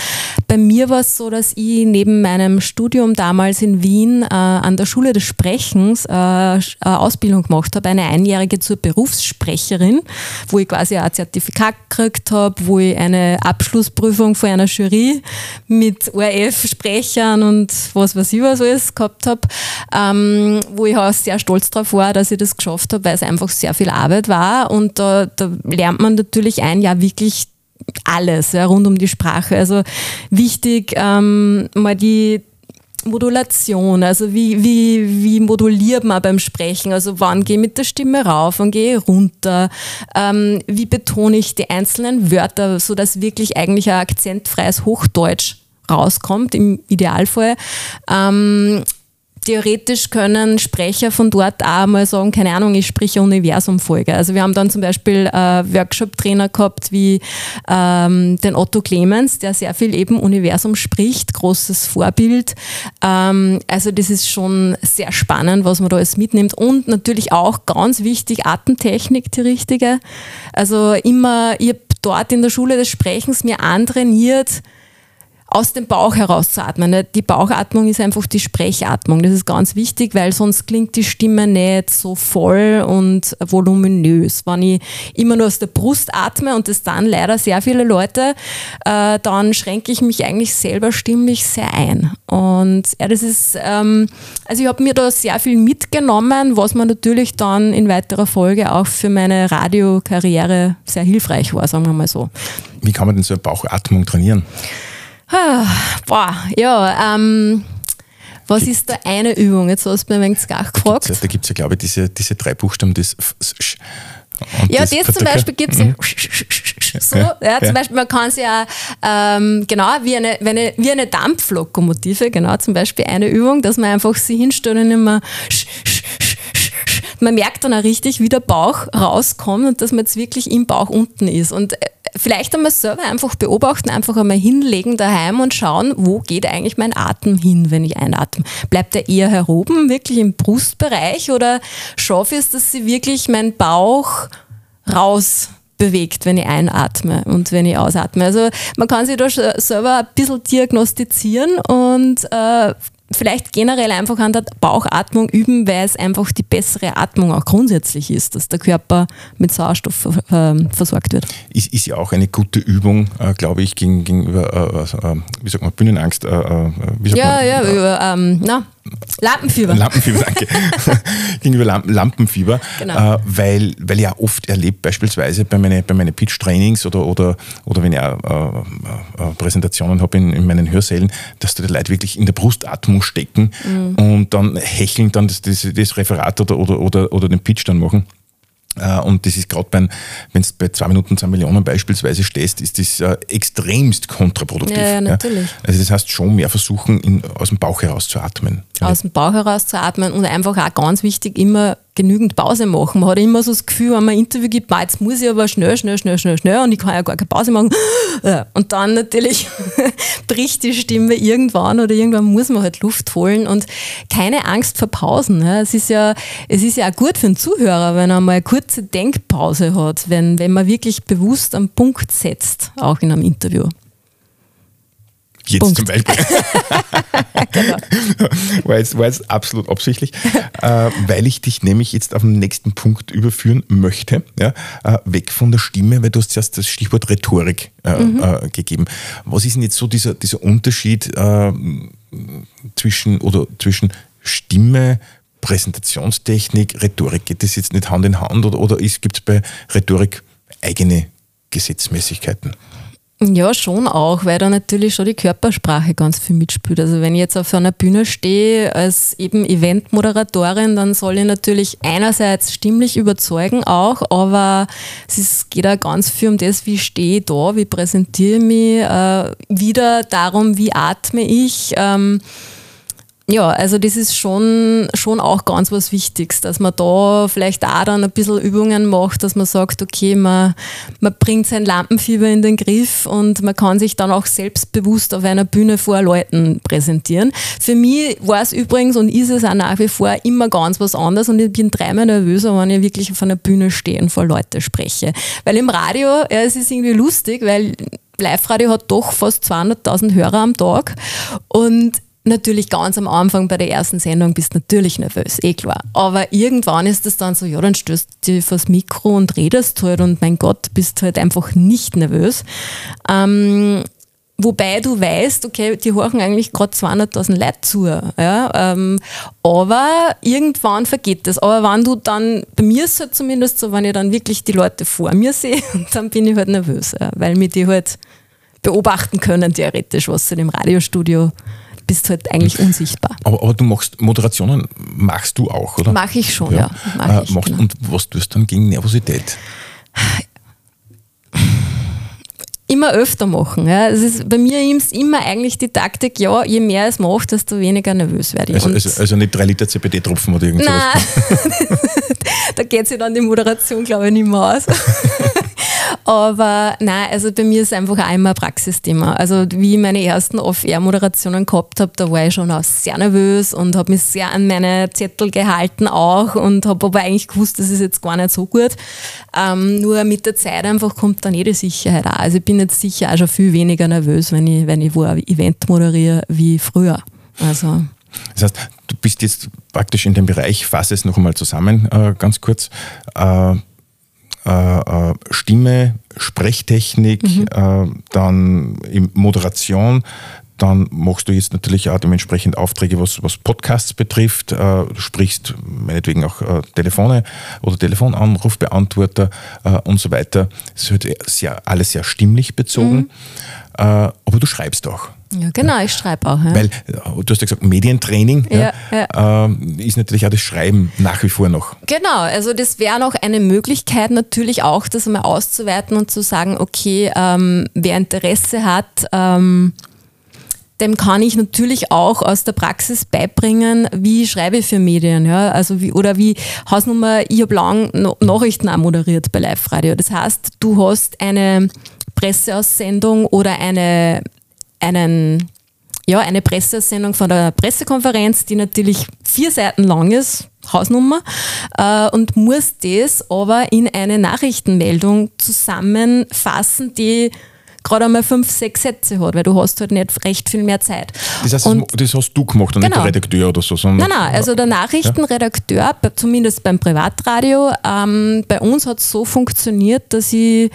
[0.48, 4.78] Bei mir war es so, dass ich neben meinem Studium damals in Wien äh, an
[4.78, 10.00] der Schule des Sprechens äh, eine Ausbildung gemacht habe, eine einjährige zur Berufssprecherin,
[10.48, 15.22] wo ich quasi ein Zertifikat gekriegt habe, wo ich eine Abschlussprüfung von einer Jury
[15.68, 19.42] mit ORF-Sprechern und was weiß ich was alles gehabt habe,
[19.94, 23.25] ähm, wo ich auch sehr stolz darauf war, dass ich das geschafft habe, weil es
[23.26, 27.48] einfach sehr viel Arbeit war und da, da lernt man natürlich ein, ja wirklich
[28.04, 29.56] alles ja, rund um die Sprache.
[29.56, 29.82] Also
[30.30, 32.42] wichtig, ähm, mal die
[33.04, 37.84] Modulation, also wie, wie, wie moduliert man beim Sprechen, also wann gehe ich mit der
[37.84, 39.70] Stimme rauf, wann gehe ich runter,
[40.14, 45.56] ähm, wie betone ich die einzelnen Wörter, sodass wirklich eigentlich ein akzentfreies Hochdeutsch
[45.90, 47.54] rauskommt, im Idealfall.
[48.10, 48.82] Ähm,
[49.46, 54.12] theoretisch können Sprecher von dort auch mal sagen, keine Ahnung, ich spreche Universumfolge.
[54.12, 55.32] Also wir haben dann zum Beispiel äh,
[55.72, 57.20] Workshop-Trainer gehabt wie
[57.68, 62.56] ähm, den Otto Clemens, der sehr viel eben Universum spricht, großes Vorbild.
[63.02, 66.52] Ähm, also das ist schon sehr spannend, was man da alles mitnimmt.
[66.54, 70.00] Und natürlich auch ganz wichtig, Atemtechnik, die richtige.
[70.52, 74.62] Also immer, ich habe dort in der Schule des Sprechens mir antrainiert,
[75.48, 77.06] aus dem Bauch heraus zu atmen.
[77.14, 79.22] Die Bauchatmung ist einfach die Sprechatmung.
[79.22, 84.42] Das ist ganz wichtig, weil sonst klingt die Stimme nicht so voll und voluminös.
[84.44, 84.80] Wenn ich
[85.14, 88.34] immer nur aus der Brust atme und das dann leider sehr viele Leute,
[88.84, 92.12] äh, dann schränke ich mich eigentlich selber stimmlich sehr ein.
[92.26, 94.08] Und ja, das ist, ähm,
[94.46, 98.72] also ich habe mir da sehr viel mitgenommen, was mir natürlich dann in weiterer Folge
[98.72, 102.30] auch für meine Radiokarriere sehr hilfreich war, sagen wir mal so.
[102.82, 104.42] Wie kann man denn so eine Bauchatmung trainieren?
[105.28, 105.66] Ah,
[106.06, 107.64] boah, ja, ähm,
[108.46, 109.68] was gibt, ist da eine Übung?
[109.68, 111.10] Jetzt hast du mir ein wenig gefragt.
[111.20, 113.16] Da gibt es ja, glaube ich, diese, diese drei Buchstaben, das
[114.68, 115.94] ja, das, das zum Beispiel gibt es mhm.
[117.00, 118.66] so, ja, ja, zum Beispiel, man kann es ja
[119.02, 123.78] ähm, genau wie eine, wie, eine, wie eine Dampflokomotive, genau, zum Beispiel eine Übung, dass
[123.78, 125.20] man einfach sie hinstellt und immer
[127.20, 130.66] man merkt dann auch richtig, wie der Bauch rauskommt und dass man jetzt wirklich im
[130.66, 131.52] Bauch unten ist.
[131.52, 131.86] Und äh,
[132.16, 136.96] vielleicht einmal selber einfach beobachten, einfach einmal hinlegen daheim und schauen, wo geht eigentlich mein
[136.96, 138.44] Atem hin, wenn ich einatme.
[138.70, 141.60] Bleibt er eher heroben, wirklich im Brustbereich oder
[141.96, 144.28] schaffe ich es, dass sie wirklich mein Bauch
[144.92, 148.24] raus bewegt, wenn ich einatme und wenn ich ausatme.
[148.24, 152.74] Also man kann sich da selber ein bisschen diagnostizieren und äh,
[153.10, 158.10] vielleicht generell einfach an der Bauchatmung üben, weil es einfach die bessere Atmung auch grundsätzlich
[158.10, 159.06] ist, dass der Körper
[159.38, 161.26] mit Sauerstoff äh, versorgt wird.
[161.52, 165.62] Ist, ist ja auch eine gute Übung, äh, glaube ich, gegenüber, äh, äh, wie sagt
[165.62, 166.24] man, Bühnenangst.
[166.24, 166.72] Äh, äh,
[167.04, 168.66] ja, man, ja, über, ähm, na,
[169.20, 169.74] Lampenfieber.
[169.74, 170.46] Lampenfieber, danke.
[171.40, 173.14] Gegenüber Lamp Lampenfieber, genau.
[173.14, 177.36] äh, weil, weil ich auch oft erlebt, beispielsweise bei meinen bei meine Pitch-Trainings oder, oder,
[177.64, 181.72] oder wenn ich auch, äh, äh, Präsentationen habe in, in meinen Hörsälen, dass da die
[181.72, 183.94] Leute wirklich in der Brustatmung stecken mhm.
[183.94, 187.78] und dann hecheln dann das, das, das Referat oder, oder, oder, oder den Pitch dann
[187.78, 188.06] machen.
[188.76, 189.88] Äh, und das ist gerade beim,
[190.32, 194.76] wenn du bei zwei Minuten zwei Millionen beispielsweise stehst, ist das äh, extremst kontraproduktiv.
[194.76, 195.50] Ja, ja, natürlich.
[195.50, 195.56] Ja.
[195.66, 198.62] Also das heißt schon mehr versuchen, in, aus dem Bauch heraus zu atmen.
[198.80, 203.00] Aus dem Bauch heraus zu atmen und einfach auch ganz wichtig, immer genügend Pause machen.
[203.00, 205.48] Man hat immer so das Gefühl, wenn man ein Interview gibt, jetzt muss ich aber
[205.48, 207.70] schnell, schnell, schnell, schnell, schnell und ich kann ja gar keine Pause machen.
[208.54, 209.48] Und dann natürlich
[210.26, 213.66] bricht die Stimme irgendwann oder irgendwann muss man halt Luft holen und
[214.10, 215.42] keine Angst vor Pausen.
[215.42, 216.14] Es ist ja,
[216.48, 220.08] es ist ja auch gut für den Zuhörer, wenn er mal eine kurze Denkpause hat,
[220.08, 223.64] wenn, wenn man wirklich bewusst am Punkt setzt, auch in einem Interview.
[225.48, 225.76] Jetzt Punkt.
[225.76, 226.14] zum Beispiel.
[227.52, 227.76] genau.
[228.64, 230.12] war, jetzt, war jetzt absolut absichtlich,
[230.60, 234.22] äh, weil ich dich nämlich jetzt auf den nächsten Punkt überführen möchte.
[234.38, 234.52] Ja?
[234.84, 238.22] Äh, weg von der Stimme, weil du hast zuerst das Stichwort Rhetorik äh, mhm.
[238.22, 238.86] Äh, gegeben.
[239.24, 241.52] Was ist denn jetzt so dieser, dieser Unterschied äh,
[242.74, 245.00] zwischen, oder zwischen Stimme,
[245.40, 247.24] Präsentationstechnik, Rhetorik?
[247.24, 250.22] Geht das jetzt nicht Hand in Hand oder, oder gibt es bei Rhetorik
[250.60, 251.06] eigene
[251.50, 252.52] Gesetzmäßigkeiten?
[253.18, 256.78] Ja, schon auch, weil da natürlich schon die Körpersprache ganz viel mitspielt.
[256.78, 261.78] Also wenn ich jetzt auf einer Bühne stehe als eben Eventmoderatorin, dann soll ich natürlich
[261.82, 264.66] einerseits stimmlich überzeugen auch, aber
[265.08, 268.80] es geht auch ganz viel um das, wie stehe ich da, wie präsentiere ich mich,
[268.82, 271.72] äh, wieder darum, wie atme ich.
[271.78, 272.20] Ähm,
[273.28, 277.82] ja, also das ist schon, schon auch ganz was Wichtiges, dass man da vielleicht auch
[277.82, 280.54] dann ein bisschen Übungen macht, dass man sagt, okay, man,
[281.00, 285.24] man bringt sein Lampenfieber in den Griff und man kann sich dann auch selbstbewusst auf
[285.24, 287.32] einer Bühne vor Leuten präsentieren.
[287.60, 290.94] Für mich war es übrigens und ist es auch nach wie vor immer ganz was
[290.94, 294.24] anderes und ich bin dreimal nervöser, wenn ich wirklich auf einer Bühne stehe und vor
[294.24, 295.12] Leute spreche.
[295.44, 297.72] Weil im Radio, ja, es ist irgendwie lustig, weil
[298.18, 300.94] Live-Radio hat doch fast 200.000 Hörer am Tag
[301.48, 305.82] und natürlich ganz am Anfang bei der ersten Sendung bist natürlich nervös, eh klar.
[305.92, 309.82] Aber irgendwann ist es dann so, ja, dann stößt du dich vors Mikro und redest
[309.82, 312.44] halt und mein Gott, bist halt einfach nicht nervös.
[313.08, 313.84] Ähm,
[314.38, 317.86] wobei du weißt, okay, die horchen eigentlich gerade 200.000 Leute zu.
[317.86, 318.98] Ja, ähm,
[319.42, 321.38] aber irgendwann vergeht das.
[321.38, 324.44] Aber wenn du dann, bei mir ist es halt zumindest so, wenn ich dann wirklich
[324.44, 325.62] die Leute vor mir sehe,
[325.92, 327.98] dann bin ich halt nervös, weil mir die halt
[328.62, 331.30] beobachten können, theoretisch, was sie im Radiostudio
[331.86, 333.16] bist halt eigentlich unsichtbar.
[333.24, 335.92] Aber, aber, du machst Moderationen, machst du auch, oder?
[335.92, 336.58] Mache ich schon, ja.
[336.58, 336.70] ja.
[336.96, 337.60] Mach ich, machst, genau.
[337.60, 339.36] Und was tust du dann gegen Nervosität?
[342.68, 343.68] Immer öfter machen.
[343.68, 343.88] Ja.
[343.88, 347.60] Es ist bei mir ist immer eigentlich die Taktik, ja, je mehr es macht, desto
[347.60, 348.56] weniger nervös werde ich.
[348.56, 350.66] Also, also, also nicht drei Liter CBD-Tropfen oder irgendwas?
[350.66, 351.78] Nein,
[352.56, 354.66] da geht sich dann die Moderation, glaube ich, nicht mehr aus.
[356.06, 359.14] Aber nein, also bei mir ist es einfach auch immer ein Praxisthema.
[359.14, 363.52] Also wie ich meine ersten Off-Air-Moderationen gehabt habe, da war ich schon auch sehr nervös
[363.52, 367.70] und habe mich sehr an meine Zettel gehalten auch und habe aber eigentlich gewusst, das
[367.70, 368.76] ist jetzt gar nicht so gut.
[369.36, 372.20] Ähm, nur mit der Zeit einfach kommt dann jede Sicherheit auch.
[372.20, 375.02] Also ich bin jetzt sicher auch schon viel weniger nervös, wenn ich, wenn ich wo
[375.02, 377.02] ein Event moderiere wie früher.
[377.40, 377.82] Also
[378.34, 382.14] das heißt, du bist jetzt praktisch in dem Bereich, fasse es noch einmal zusammen, äh,
[382.16, 382.70] ganz kurz.
[383.16, 383.56] Äh,
[384.46, 387.46] äh, äh, Stimme, Sprechtechnik, mhm.
[387.50, 388.78] äh, dann
[389.14, 390.02] Moderation,
[390.56, 394.52] dann machst du jetzt natürlich auch dementsprechend Aufträge, was, was Podcasts betrifft.
[394.52, 397.24] Äh, du sprichst meinetwegen auch äh, Telefone
[397.62, 399.30] oder Telefonanrufbeantworter
[399.64, 400.48] äh, und so weiter.
[400.74, 402.96] Es halt sehr, alles sehr stimmlich bezogen.
[402.96, 403.10] Mhm.
[403.74, 405.10] Aber du schreibst auch.
[405.38, 406.42] Ja, genau, ich schreibe auch.
[406.42, 406.54] Ja.
[406.54, 411.22] Weil du hast ja gesagt, Medientraining ja, ja, äh, ist natürlich auch das Schreiben nach
[411.22, 411.76] wie vor noch.
[411.86, 416.56] Genau, also das wäre noch eine Möglichkeit natürlich auch, das einmal auszuweiten und zu sagen,
[416.58, 419.72] okay, ähm, wer Interesse hat, ähm,
[420.80, 425.50] dem kann ich natürlich auch aus der Praxis beibringen, wie schreibe ich für Medien, ja,
[425.50, 426.36] also wie, oder wie
[426.70, 429.94] Hausnummer, ich habe lang Nachrichten auch moderiert bei Live Radio.
[429.94, 431.68] Das heißt, du hast eine
[432.14, 434.22] Presseaussendung oder eine
[434.86, 435.50] einen,
[436.06, 441.20] ja, eine Pressesendung von der Pressekonferenz, die natürlich vier Seiten lang ist, Hausnummer,
[441.78, 447.30] äh, und muss das aber in eine Nachrichtenmeldung zusammenfassen, die
[447.86, 451.12] gerade einmal fünf, sechs Sätze hat, weil du hast halt nicht recht viel mehr Zeit.
[451.42, 452.96] Das heißt, und, das hast du gemacht und genau.
[452.96, 453.76] nicht der Redakteur oder so?
[453.76, 456.10] Sondern nein, nein, also der Nachrichtenredakteur, ja?
[456.14, 460.70] zumindest beim Privatradio, ähm, bei uns hat es so funktioniert, dass ich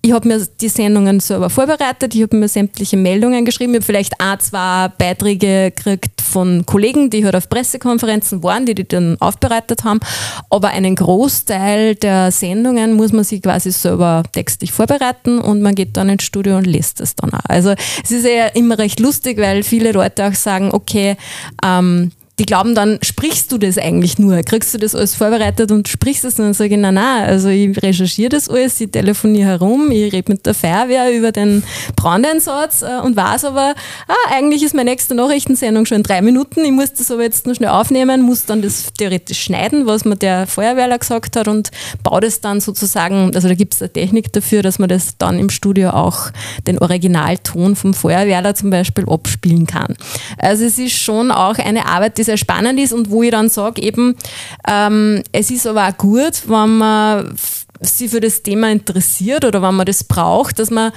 [0.00, 3.86] ich habe mir die Sendungen selber vorbereitet, ich habe mir sämtliche Meldungen geschrieben, ich habe
[3.86, 9.16] vielleicht ein, zwei Beiträge gekriegt von Kollegen, die halt auf Pressekonferenzen waren, die die dann
[9.20, 9.98] aufbereitet haben,
[10.50, 15.96] aber einen Großteil der Sendungen muss man sich quasi selber textlich vorbereiten und man geht
[15.96, 17.48] dann ins Studio und lässt es dann auch.
[17.48, 21.16] Also es ist ja immer recht lustig, weil viele Leute auch sagen, okay,
[21.64, 24.42] ähm, die glauben dann, sprichst du das eigentlich nur?
[24.42, 26.38] Kriegst du das alles vorbereitet und sprichst es?
[26.38, 30.12] Und dann sage ich, nein, nein, also ich recherchiere das alles, ich telefoniere herum, ich
[30.12, 31.64] rede mit der Feuerwehr über den
[31.96, 33.74] Brandeinsatz äh, und weiß aber,
[34.06, 37.46] ah, eigentlich ist meine nächste Nachrichtensendung schon in drei Minuten, ich muss das aber jetzt
[37.46, 41.70] noch schnell aufnehmen, muss dann das theoretisch schneiden, was mir der Feuerwehrler gesagt hat und
[42.04, 45.40] baue das dann sozusagen, also da gibt es eine Technik dafür, dass man das dann
[45.40, 46.30] im Studio auch
[46.68, 49.96] den Originalton vom Feuerwehrler zum Beispiel abspielen kann.
[50.36, 53.48] Also es ist schon auch eine Arbeit, die sehr spannend ist und wo ich dann
[53.48, 54.14] sage, eben,
[54.68, 57.34] ähm, es ist aber auch gut, wenn man
[57.80, 60.92] sich für das Thema interessiert oder wenn man das braucht, dass man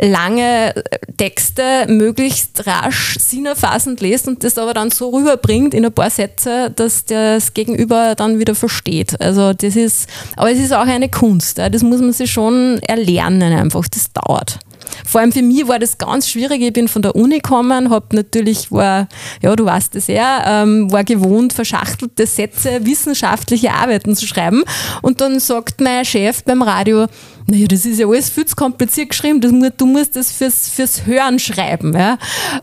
[0.00, 0.74] lange
[1.16, 6.70] Texte möglichst rasch sinnerfassend liest und das aber dann so rüberbringt in ein paar Sätze,
[6.70, 9.20] dass das Gegenüber dann wieder versteht.
[9.20, 11.58] Also das ist, aber es ist auch eine Kunst.
[11.58, 13.88] Das muss man sich schon erlernen einfach.
[13.88, 14.58] Das dauert.
[15.06, 16.62] Vor allem für mich war das ganz schwierig.
[16.62, 19.08] Ich bin von der Uni gekommen, habe natürlich, war,
[19.42, 24.62] ja, du weißt es ja, ähm, war gewohnt, verschachtelte Sätze, wissenschaftliche Arbeiten zu schreiben.
[25.02, 27.06] Und dann sagt mein Chef beim Radio,
[27.46, 31.06] naja, das ist ja alles viel zu kompliziert geschrieben, das, du musst das fürs, fürs
[31.06, 31.94] Hören schreiben.
[31.94, 32.18] Ja?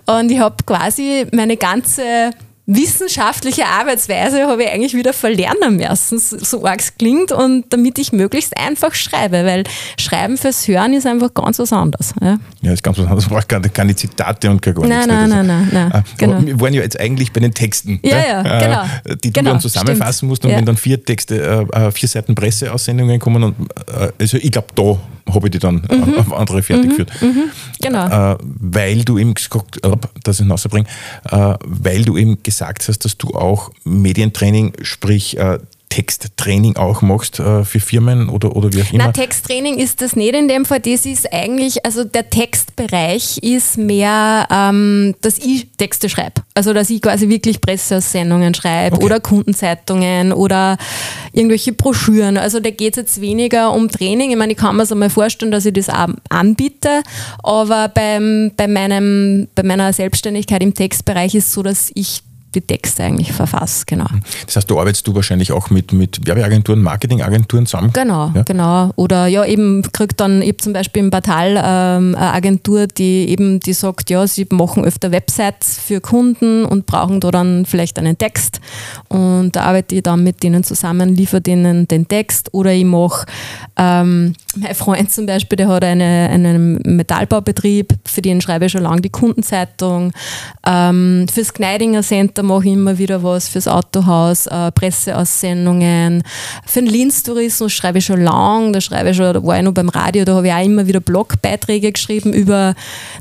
[0.06, 2.32] Und ich habe quasi meine ganze
[2.68, 8.12] wissenschaftliche Arbeitsweise habe ich eigentlich wieder verlernen müssen, so arg es klingt, und damit ich
[8.12, 9.64] möglichst einfach schreibe, weil
[10.00, 12.14] Schreiben fürs Hören ist einfach ganz was anderes.
[12.22, 13.30] Ja, ja ist ganz was anderes.
[13.30, 14.90] Man braucht keine, Zitate und gar nichts.
[14.90, 16.42] Nein, nein, nein, nein, nein, ah, genau.
[16.42, 19.16] Wir waren ja jetzt eigentlich bei den Texten, ja, ja, äh, genau.
[19.16, 20.30] die du genau, dann zusammenfassen stimmt.
[20.30, 20.58] musst und ja.
[20.58, 23.56] wenn dann vier Texte, äh, äh, vier Seiten Presseaussendungen kommen und
[24.20, 24.98] also ich glaube, da
[25.34, 26.16] habe ich die dann mhm.
[26.18, 26.90] auf andere fertig mhm.
[26.90, 27.12] geführt.
[27.22, 27.44] Mhm.
[27.82, 28.38] Genau.
[28.42, 29.80] weil du eben gesagt,
[30.24, 30.88] dass ich rausbringe,
[31.64, 35.60] weil du eben gesagt gesagt hast, dass du auch Medientraining, sprich äh,
[35.96, 39.06] Texttraining auch machst äh, für Firmen oder, oder wie auch immer?
[39.06, 40.82] Na, Texttraining ist das nicht in dem Fall.
[40.82, 46.44] Das ist eigentlich, also der Textbereich ist mehr, ähm, dass ich Texte schreibe.
[46.54, 49.06] Also dass ich quasi wirklich Presseaussendungen schreibe okay.
[49.06, 50.78] oder Kundenzeitungen oder
[51.32, 52.38] irgendwelche Broschüren.
[52.38, 54.32] Also da geht es jetzt weniger um Training.
[54.32, 57.04] Ich meine, ich kann mir so mal vorstellen, dass ich das auch anbiete,
[57.42, 62.22] aber beim, bei, meinem, bei meiner Selbstständigkeit im Textbereich ist es so, dass ich
[62.56, 64.08] die Texte eigentlich verfasse, genau.
[64.46, 67.92] Das heißt, du arbeitest du wahrscheinlich auch mit, mit Werbeagenturen, Marketingagenturen zusammen?
[67.94, 68.44] Genau, ja?
[68.44, 68.92] genau.
[68.96, 73.30] Oder ja, eben kriegt dann, ich habe zum Beispiel im Portal ähm, eine Agentur, die
[73.30, 78.00] eben, die sagt, ja, sie machen öfter Websites für Kunden und brauchen da dann vielleicht
[78.00, 78.60] einen Text.
[79.10, 83.26] Und da arbeite ich dann mit denen zusammen, liefere denen den Text oder ich mache
[83.78, 88.84] ähm, mein Freund zum Beispiel, der hat eine, einen Metallbaubetrieb, für den schreibe ich schon
[88.84, 90.12] lange die Kundenzeitung.
[90.66, 96.24] Ähm, fürs Gneidinger Center mache ich immer wieder was, fürs Autohaus, äh, Presseaussendungen.
[96.66, 99.74] Für den Linz-Tourismus schreibe ich schon lange, da schreibe ich schon, da war ich noch
[99.74, 102.76] beim Radio, da habe ich auch immer wieder Blogbeiträge geschrieben über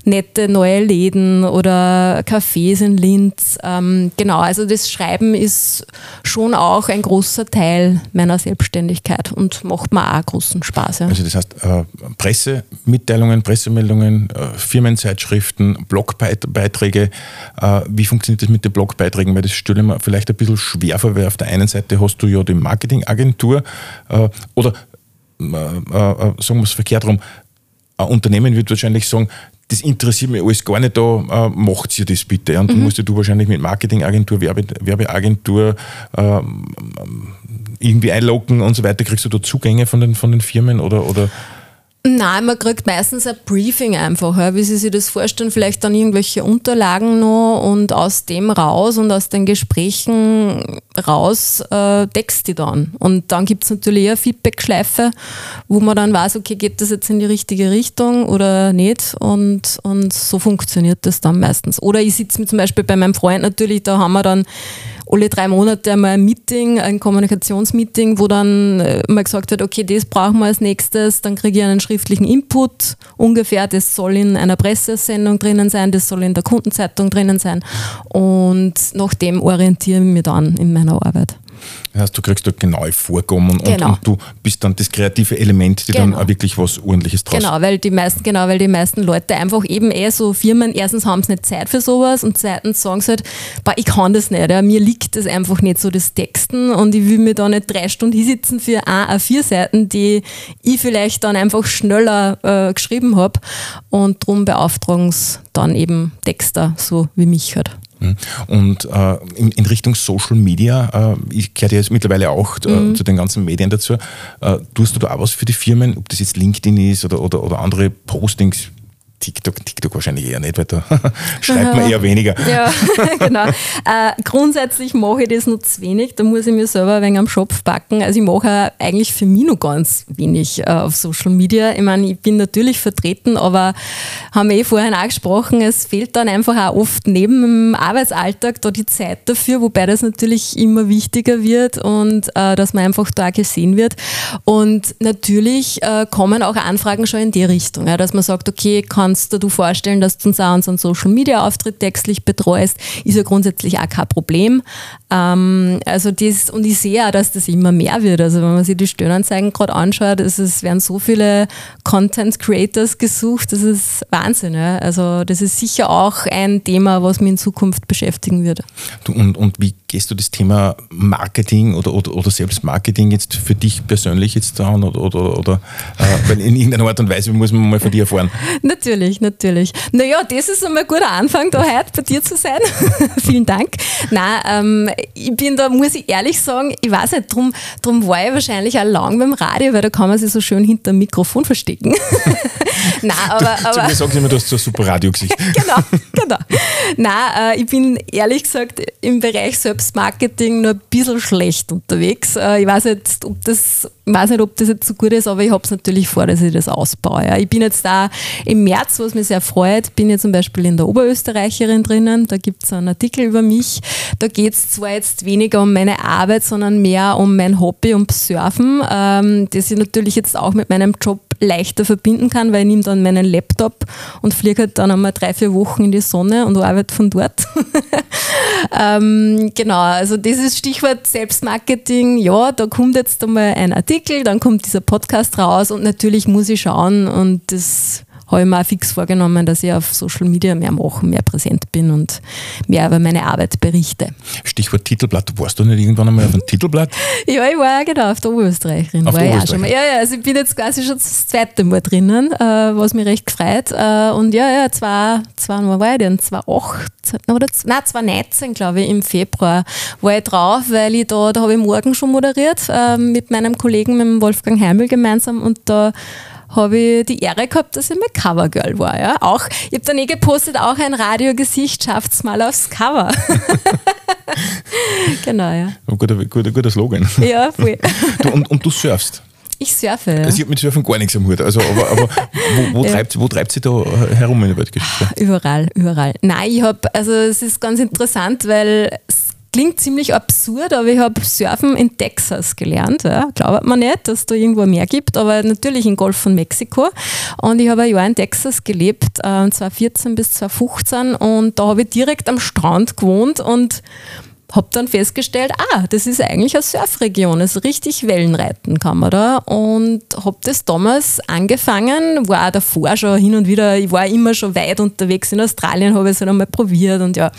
[0.05, 3.59] nette neue Läden oder Cafés in Linz.
[3.63, 5.87] Ähm, genau, also das Schreiben ist
[6.23, 11.01] schon auch ein großer Teil meiner Selbstständigkeit und macht mir auch großen Spaß.
[11.01, 11.07] Ja.
[11.07, 11.85] Also das heißt, äh,
[12.19, 17.11] Pressemitteilungen, Pressemeldungen, äh, Firmenzeitschriften, Blogbeiträge.
[17.61, 19.04] Äh, wie funktioniert das mit den Blogbeiträgen?
[19.35, 22.01] Weil das stelle ich mir vielleicht ein bisschen schwer vor, weil auf der einen Seite
[22.01, 23.63] hast du ja die Marketingagentur
[24.55, 24.73] oder
[25.39, 27.19] sagen wir es verkehrt rum,
[27.97, 29.29] ein Unternehmen wird wahrscheinlich sagen,
[29.69, 32.59] das interessiert mich alles gar nicht, da äh, macht ihr das bitte.
[32.61, 32.75] Und mhm.
[32.75, 35.77] dann musst du wahrscheinlich mit Marketingagentur, Werbe, Werbeagentur
[36.17, 36.41] äh,
[37.79, 39.05] irgendwie einloggen und so weiter.
[39.05, 41.31] Kriegst du da Zugänge von den, von den Firmen oder, oder
[42.07, 46.45] Nein, man kriegt meistens ein Briefing einfach, wie Sie sich das vorstellen, vielleicht dann irgendwelche
[46.45, 52.93] Unterlagen noch und aus dem raus und aus den Gesprächen raus äh, text die dann.
[52.99, 55.13] Und dann gibt es natürlich eine Feedback-Schleife,
[55.69, 59.79] wo man dann weiß, okay, geht das jetzt in die richtige Richtung oder nicht und,
[59.83, 61.81] und so funktioniert das dann meistens.
[61.81, 64.45] Oder ich sitze zum Beispiel bei meinem Freund natürlich, da haben wir dann
[65.15, 69.85] alle drei Monate einmal ein Meeting, ein Kommunikationsmeeting, wo dann äh, mal gesagt wird, okay,
[69.85, 74.37] das brauchen wir als nächstes, dann kriege ich einen schriftlichen Input ungefähr, das soll in
[74.37, 77.65] einer Pressesendung drinnen sein, das soll in der Kundenzeitung drinnen sein
[78.09, 81.37] und nach dem orientiere ich mich dann in meiner Arbeit.
[81.95, 83.91] Das heißt, du kriegst dort genaue Vorgaben und, genau.
[83.91, 86.07] und, du bist dann das kreative Element, die genau.
[86.07, 89.37] dann auch wirklich was ordentliches draus Genau, weil die meisten, genau, weil die meisten Leute
[89.37, 93.01] einfach eben eh so Firmen, erstens haben sie nicht Zeit für sowas und zweitens sagen
[93.01, 93.23] sie halt,
[93.63, 96.97] boah, ich kann das nicht, ja, mir liegt das einfach nicht so, das Texten und
[96.97, 100.23] ich will mir da nicht drei Stunden hinsitzen für ein, vier Seiten, die
[100.63, 103.39] ich vielleicht dann einfach schneller äh, geschrieben habe
[103.91, 107.71] und darum beauftragen sie dann eben Texter, so wie mich halt.
[108.47, 112.95] Und äh, in, in, Richtung Social Media, äh, ich kehre jetzt mittlerweile auch äh, mhm.
[112.95, 113.95] zu den ganzen Medien dazu,
[114.41, 117.21] äh, tust du da auch was für die Firmen, ob das jetzt LinkedIn ist oder,
[117.21, 118.71] oder, oder andere Postings,
[119.25, 120.85] TikTok, TikTok wahrscheinlich eher nicht, weil da
[121.41, 122.35] schreibt man eher weniger.
[122.49, 122.73] Ja,
[123.19, 123.47] genau.
[123.47, 127.19] Äh, grundsätzlich mache ich das noch zu wenig, da muss ich mir selber ein wenig
[127.19, 128.03] am Schopf packen.
[128.03, 131.73] Also ich mache eigentlich für mich noch ganz wenig äh, auf Social Media.
[131.73, 133.73] Ich meine, ich bin natürlich vertreten, aber
[134.33, 138.61] haben wir eh vorhin auch gesprochen, es fehlt dann einfach auch oft neben dem Arbeitsalltag
[138.61, 143.11] da die Zeit dafür, wobei das natürlich immer wichtiger wird und äh, dass man einfach
[143.11, 143.97] da gesehen wird.
[144.45, 148.83] Und natürlich äh, kommen auch Anfragen schon in die Richtung, ja, dass man sagt, okay,
[149.15, 153.15] kannst du dir vorstellen, dass du uns auch unseren Social Media Auftritt textlich betreust, ist
[153.15, 154.61] ja grundsätzlich auch kein Problem.
[155.09, 158.21] Ähm, also das, und ich sehe auch, dass das immer mehr wird.
[158.21, 161.47] Also wenn man sich die Stellenanzeigen gerade anschaut, es, es werden so viele
[161.85, 164.55] Content Creators gesucht, das ist Wahnsinn.
[164.55, 164.79] Ja.
[164.79, 168.65] Also das ist sicher auch ein Thema, was mich in Zukunft beschäftigen wird.
[169.05, 173.55] Du, und, und wie gehst du das Thema Marketing oder, oder, oder Selbstmarketing jetzt für
[173.55, 175.61] dich persönlich jetzt an oder, oder, oder
[175.99, 178.29] äh, weil in irgendeiner Art und Weise muss man mal von dir erfahren?
[178.63, 179.73] Natürlich, natürlich.
[179.93, 182.59] Naja, das ist einmal ein guter Anfang, da heute bei dir zu sein.
[183.25, 183.77] Vielen Dank.
[184.11, 188.27] Nein, ähm, ich bin da, muss ich ehrlich sagen, ich weiß nicht, drum, drum war
[188.27, 190.99] ich wahrscheinlich auch lang beim Radio, weil da kann man sich so schön hinter dem
[190.99, 191.95] Mikrofon verstecken.
[193.03, 193.55] Nein, aber.
[193.65, 195.37] Du, aber, mir sagst immer, du hast so ein super Radiogesicht.
[195.37, 195.77] genau,
[196.13, 196.39] genau.
[196.97, 202.37] Nein, äh, ich bin ehrlich gesagt im Bereich Selbstmarketing nur ein bisschen schlecht unterwegs.
[202.37, 205.43] Äh, ich weiß nicht, ob das, weiß nicht, ob das jetzt so gut ist, aber
[205.43, 207.25] ich habe es natürlich vor, dass ich das ausbaue.
[207.25, 207.39] Ja.
[207.39, 208.11] Ich bin jetzt da
[208.45, 212.27] im März, was mich sehr freut, bin ja zum Beispiel in der Oberösterreicherin drinnen.
[212.27, 213.81] Da gibt es einen Artikel über mich.
[214.19, 218.07] Da geht es zwar jetzt weniger um meine Arbeit, sondern mehr um mein Hobby, um
[218.11, 222.67] Surfen, ähm, das ich natürlich jetzt auch mit meinem Job leichter verbinden kann, weil ich
[222.67, 223.85] nehme dann meinen Laptop
[224.23, 227.47] und fliege halt dann einmal drei, vier Wochen in die Sonne und arbeite von dort.
[228.79, 234.67] ähm, genau, also dieses Stichwort Selbstmarketing, ja, da kommt jetzt einmal ein Artikel, dann kommt
[234.67, 238.93] dieser Podcast raus und natürlich muss ich schauen und das habe ich mir auch fix
[238.93, 242.21] vorgenommen, dass ich auf Social Media mehr machen, mehr präsent bin und
[242.67, 244.09] mehr über meine Arbeit berichte.
[244.45, 245.33] Stichwort Titelblatt.
[245.37, 246.91] Warst du nicht irgendwann einmal auf einem Titelblatt?
[247.27, 249.07] ja, ich war ja genau auf der Oberösterreicherin.
[249.07, 249.73] Auf war der Oberösterreicherin.
[249.73, 253.07] Ja, ja, also ich bin jetzt quasi schon das zweite Mal drinnen, äh, was mich
[253.07, 253.71] recht gefreut.
[253.73, 256.19] Äh, und ja, ja, zwei, zwei Mal war ich denn?
[256.19, 259.65] 2018 oder nein, 2019, glaube ich, im Februar
[260.01, 263.59] war ich drauf, weil ich da, da habe ich morgen schon moderiert äh, mit meinem
[263.59, 265.93] Kollegen, mit dem Wolfgang Heimel gemeinsam und da
[266.57, 268.99] habe ich die Ehre gehabt, dass ich mal Covergirl war.
[268.99, 269.17] Ja?
[269.21, 273.11] Auch, ich habe dann eh gepostet, auch ein Radiogesicht schafft es mal aufs Cover.
[275.25, 275.73] genau, ja.
[275.87, 277.09] Ein guter, guter, guter Slogan.
[277.21, 277.79] Ja, voll.
[278.23, 279.23] Du, und, und du surfst?
[279.59, 280.11] Ich surfe.
[280.11, 280.19] Ja.
[280.25, 281.41] Also ich habe mit Surfen gar nichts am Hut.
[281.41, 282.93] Also, aber, aber wo, wo, ja.
[282.93, 285.09] treibt, wo treibt sie da herum in der Weltgeschichte?
[285.17, 286.15] Überall, überall.
[286.23, 288.99] Nein, ich habe, also es ist ganz interessant, weil
[289.55, 293.05] klingt ziemlich absurd, aber ich habe Surfen in Texas gelernt.
[293.05, 293.29] Ja.
[293.37, 296.89] Glaubt man nicht, dass da irgendwo mehr gibt, aber natürlich im Golf von Mexiko.
[297.41, 301.83] Und ich habe ein Jahr in Texas gelebt, äh, 2014 bis 2015 und da habe
[301.83, 303.81] ich direkt am Strand gewohnt und
[304.55, 309.39] habe dann festgestellt, ah, das ist eigentlich eine Surfregion, also richtig Wellenreiten kann man da
[309.39, 314.55] und habe das damals angefangen, war davor schon hin und wieder, ich war immer schon
[314.55, 317.31] weit unterwegs in Australien, habe es halt einmal probiert und ja.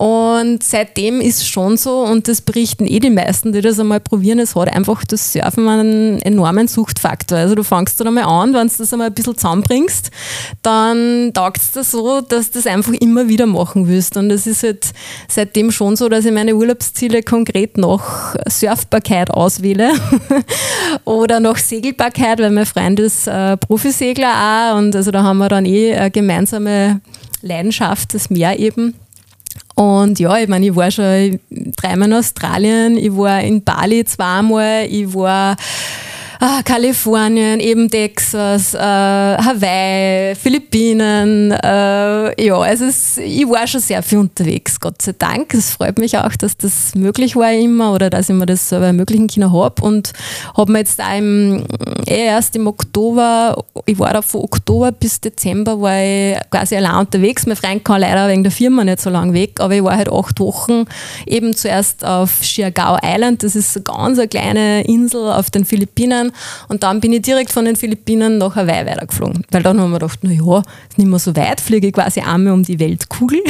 [0.00, 4.38] Und seitdem ist schon so und das berichten eh die meisten, die das einmal probieren,
[4.38, 7.36] es hat einfach das Surfen einen enormen Suchtfaktor.
[7.36, 10.10] Also du fangst dann einmal an, wenn du das einmal ein bisschen zusammenbringst,
[10.62, 14.46] dann taugt es dir so, dass du das einfach immer wieder machen willst und es
[14.46, 14.86] ist halt
[15.28, 19.92] seitdem schon so, dass ich meine Urlaubsziele konkret nach Surfbarkeit auswähle
[21.04, 24.32] oder nach Segelbarkeit, weil mein Freund ist äh, Profisegler
[24.72, 27.02] auch und also da haben wir dann eh eine gemeinsame
[27.42, 28.94] Leidenschaft, das Meer eben.
[29.74, 31.40] Und ja, ich meine, ich war schon
[31.76, 35.56] dreimal in Australien, ich war in Bali zweimal, ich war
[36.40, 41.52] ah, Kalifornien, eben Texas, äh, Hawaii, Philippinen.
[41.52, 45.52] Äh, ja, also es, ich war schon sehr viel unterwegs, Gott sei Dank.
[45.54, 48.86] Es freut mich auch, dass das möglich war immer oder dass ich mir das selber
[48.86, 50.12] ermöglichen können habe und
[50.56, 51.64] habe mir jetzt da im,
[52.06, 56.96] eh erst im Oktober, ich war da von Oktober bis Dezember war ich quasi allein
[56.96, 57.46] unterwegs.
[57.46, 60.10] Mein Freund kann leider wegen der Firma nicht so lange weg, aber ich war halt
[60.10, 60.84] acht Wochen
[61.26, 66.29] eben zuerst auf Siargao Island, das ist ganz eine kleine Insel auf den Philippinen
[66.68, 69.44] und dann bin ich direkt von den Philippinen nach Hawaii weitergeflogen.
[69.50, 72.52] Weil dann haben wir gedacht, naja, ist nicht mehr so weit, fliege ich quasi einmal
[72.52, 73.40] um die Weltkugel.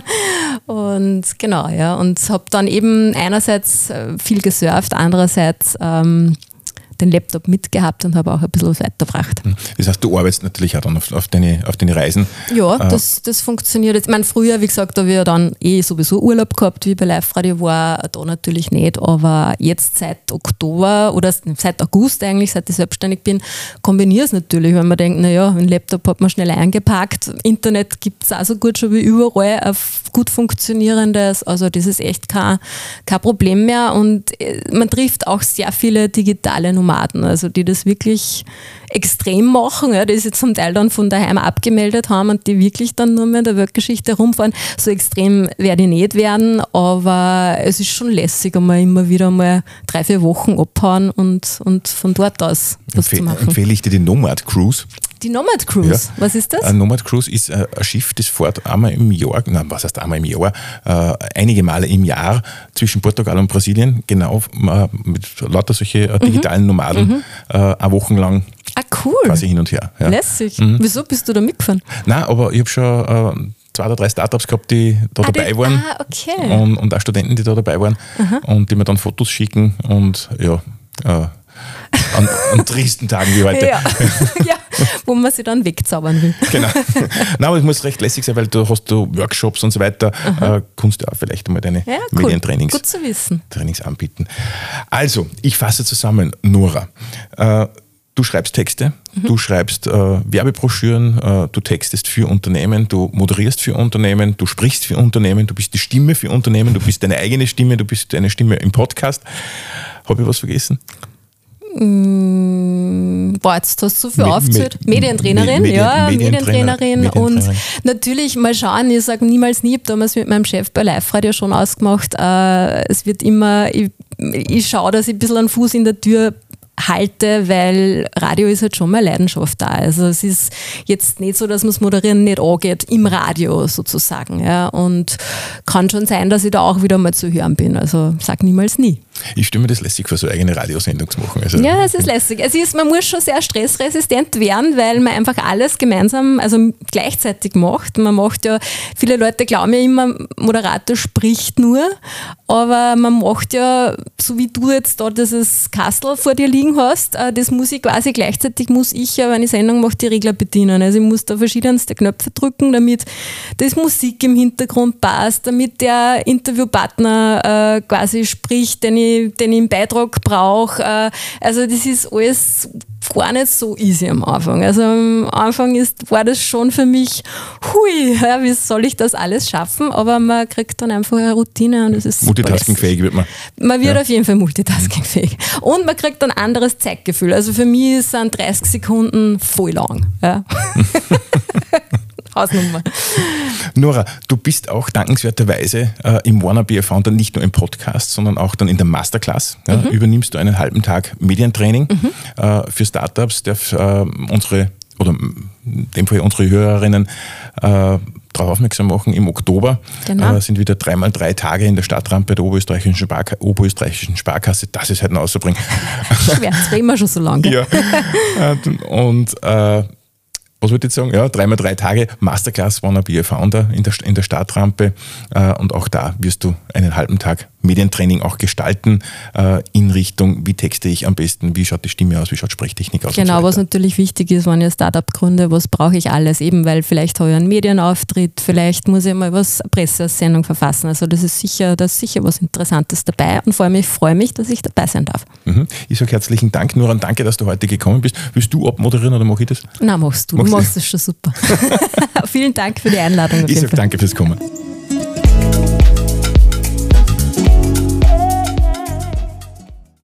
[0.66, 1.94] und genau, ja.
[1.94, 6.36] Und habe dann eben einerseits äh, viel gesurft, andererseits ähm,
[7.02, 9.44] den Laptop mitgehabt und habe auch ein bisschen was weitergebracht.
[9.44, 9.56] Hm.
[9.76, 12.26] Das heißt, du arbeitest natürlich auch dann auf, auf, deine, auf deine Reisen.
[12.54, 13.96] Ja, äh, das, das funktioniert.
[13.96, 16.94] Ich meine, früher, wie gesagt, da habe ich ja dann eh sowieso Urlaub gehabt, wie
[16.94, 22.52] bei Live Radio war, da natürlich nicht, aber jetzt seit Oktober oder seit August eigentlich,
[22.52, 23.42] seit ich selbstständig bin,
[23.82, 28.24] kombiniere es natürlich, weil man denkt, naja, ein Laptop hat man schnell eingepackt, Internet gibt
[28.24, 29.76] es auch so gut schon wie überall, ein
[30.12, 32.58] gut funktionierendes, also das ist echt kein,
[33.06, 37.86] kein Problem mehr und äh, man trifft auch sehr viele digitale Nomaden, also die das
[37.86, 38.44] wirklich
[38.90, 42.94] extrem machen, ja, die sich zum Teil dann von daheim abgemeldet haben und die wirklich
[42.94, 44.52] dann nur mehr in der Weltgeschichte rumfahren.
[44.78, 49.62] So extrem werde ich nicht werden, aber es ist schon lässig, einmal immer wieder mal
[49.86, 53.48] drei, vier Wochen abhauen und, und von dort aus was Empfe zu machen.
[53.48, 54.84] Empfehle ich dir die Nomad Cruise.
[55.22, 56.22] Die Nomad Cruise, ja.
[56.22, 56.62] was ist das?
[56.62, 59.98] Ein Nomad Cruise ist äh, ein Schiff, das fährt einmal im Jahr, nein, was heißt
[59.98, 60.52] einmal im Jahr,
[60.84, 62.42] äh, einige Male im Jahr
[62.74, 67.22] zwischen Portugal und Brasilien, genau äh, mit lauter solche äh, digitalen Nomaden, mhm.
[67.48, 68.44] Äh, eine Woche lang
[68.74, 69.14] Ah, cool.
[69.24, 69.92] Quasi hin und her.
[69.98, 70.08] Ja.
[70.08, 70.58] Lässig.
[70.58, 70.78] Mhm.
[70.80, 71.82] Wieso bist du da mitgefahren?
[72.06, 75.52] Nein, aber ich habe schon äh, zwei oder drei Startups gehabt, die da ah, dabei
[75.52, 75.82] die, waren.
[75.86, 76.50] Ah, okay.
[76.50, 77.96] Und, und auch Studenten, die da dabei waren.
[78.18, 78.40] Aha.
[78.46, 80.62] Und die mir dann Fotos schicken und ja,
[81.04, 81.26] äh,
[82.16, 83.66] an, an tristen Tagen wie heute.
[83.66, 83.82] Ja.
[84.44, 84.54] ja,
[85.06, 86.34] wo man sie dann wegzaubern will.
[86.50, 86.68] Genau.
[87.38, 90.12] Nein, aber es muss recht lässig sein, weil du hast du Workshops und so weiter.
[90.40, 92.22] Äh, kannst du auch vielleicht einmal deine ja, cool.
[92.22, 93.42] Medientrainings Gut zu wissen.
[93.50, 94.26] Trainings anbieten.
[94.90, 96.88] Also, ich fasse zusammen, Nora.
[97.36, 97.66] Äh,
[98.14, 99.22] Du schreibst Texte, mhm.
[99.26, 104.84] du schreibst äh, Werbebroschüren, äh, du textest für Unternehmen, du moderierst für Unternehmen, du sprichst
[104.84, 108.14] für Unternehmen, du bist die Stimme für Unternehmen, du bist deine eigene Stimme, du bist
[108.14, 109.22] eine Stimme im Podcast.
[110.06, 110.78] Habe ich was vergessen?
[111.74, 114.78] Boah, jetzt hast du so viel aufgezählt.
[114.86, 117.00] Medientrainerin, Medien, ja, Medientrainerin.
[117.00, 117.22] Medientrainerin.
[117.22, 117.42] Und
[117.84, 121.12] natürlich mal schauen, ich sage niemals nie, ich habe damals mit meinem Chef bei Live
[121.14, 125.48] Radio schon ausgemacht, äh, es wird immer, ich, ich schaue, dass ich ein bisschen einen
[125.48, 126.34] Fuß in der Tür
[126.88, 129.66] halte, weil Radio ist halt schon mal Leidenschaft da.
[129.66, 130.52] Also es ist
[130.86, 134.40] jetzt nicht so, dass man das Moderieren nicht angeht im Radio sozusagen.
[134.44, 134.68] Ja.
[134.68, 135.16] Und
[135.66, 137.76] kann schon sein, dass ich da auch wieder mal zu hören bin.
[137.76, 139.00] Also sag niemals nie.
[139.36, 141.42] Ich stimme das lässig vor, so eigene Radiosendung zu machen.
[141.42, 142.40] Also ja, es ist lässig.
[142.40, 147.54] Es ist, man muss schon sehr stressresistent werden, weil man einfach alles gemeinsam, also gleichzeitig
[147.54, 147.98] macht.
[147.98, 148.58] Man macht ja,
[148.96, 151.80] viele Leute glauben ja immer, Moderator spricht nur,
[152.46, 157.14] aber man macht ja, so wie du jetzt da dieses Kastel vor dir liegen hast,
[157.14, 160.32] äh, das muss ich quasi gleichzeitig, muss ich ja, wenn ich Sendung mache, die Regler
[160.32, 160.82] bedienen.
[160.82, 163.04] Also ich muss da verschiedenste Knöpfe drücken, damit
[163.56, 169.52] das Musik im Hintergrund passt, damit der Interviewpartner äh, quasi spricht, den ich ich, den
[169.52, 170.82] ich im Beitrag brauche.
[170.82, 171.10] Äh,
[171.40, 172.68] also das ist alles
[173.12, 174.64] gar nicht so easy am Anfang.
[174.64, 177.22] Also am Anfang ist, war das schon für mich,
[177.72, 179.92] hui, ja, wie soll ich das alles schaffen?
[179.92, 183.26] Aber man kriegt dann einfach eine Routine und es ist Multitaskingfähig wird man.
[183.58, 184.00] Man wird ja.
[184.00, 185.36] auf jeden Fall multitaskingfähig.
[185.60, 187.32] Und man kriegt ein anderes Zeitgefühl.
[187.32, 190.06] Also für mich sind 30 Sekunden voll lang.
[190.22, 190.44] Ja.
[192.34, 192.82] Hausnummer.
[193.74, 198.54] Nora, du bist auch dankenswerterweise äh, im Wannabe Founder nicht nur im Podcast, sondern auch
[198.54, 199.58] dann in der Masterclass.
[199.66, 199.88] Ja, mhm.
[199.88, 202.42] Übernimmst du einen halben Tag Medientraining mhm.
[202.42, 205.14] äh, für Startups, der äh, unsere oder
[205.64, 207.06] in dem Fall unsere Hörerinnen
[207.60, 207.98] äh,
[208.32, 209.12] darauf aufmerksam machen.
[209.12, 210.36] Im Oktober genau.
[210.36, 214.68] äh, sind wieder dreimal drei Tage in der Stadtrampe der Oberösterreichischen, Sparka Oberösterreichischen Sparkasse.
[214.68, 215.60] Das ist halt noch auszubringen.
[216.24, 217.50] Schwer, das war immer schon so lange.
[217.50, 217.66] ja.
[218.88, 219.84] Und äh,
[220.62, 223.92] was würde ich sagen, ja, dreimal drei Tage Masterclass Wanna Be a Founder in der,
[224.04, 224.92] in der Startrampe.
[225.34, 229.00] Äh, und auch da wirst du einen halben Tag Medientraining auch gestalten
[229.34, 232.52] äh, in Richtung, wie texte ich am besten, wie schaut die Stimme aus, wie schaut
[232.52, 233.14] Sprechtechnik aus.
[233.14, 236.64] Genau, so was natürlich wichtig ist, wenn ich Startup gründe, was brauche ich alles, eben
[236.64, 240.88] weil vielleicht habe ich einen Medienauftritt, vielleicht muss ich mal was Pressesendung verfassen.
[240.88, 244.14] Also das ist sicher, da ist sicher was Interessantes dabei und vor allem ich freue
[244.14, 245.24] mich, dass ich dabei sein darf.
[245.44, 245.66] Mhm.
[245.88, 248.16] Ich sage herzlichen Dank, Nuran, danke, dass du heute gekommen bist.
[248.34, 249.62] Willst du abmoderieren oder mache ich das?
[249.80, 250.36] Nein, machst du.
[250.36, 251.32] Machst du machst das schon super.
[252.26, 253.44] Vielen Dank für die Einladung.
[253.46, 254.38] Ich sage danke fürs Kommen.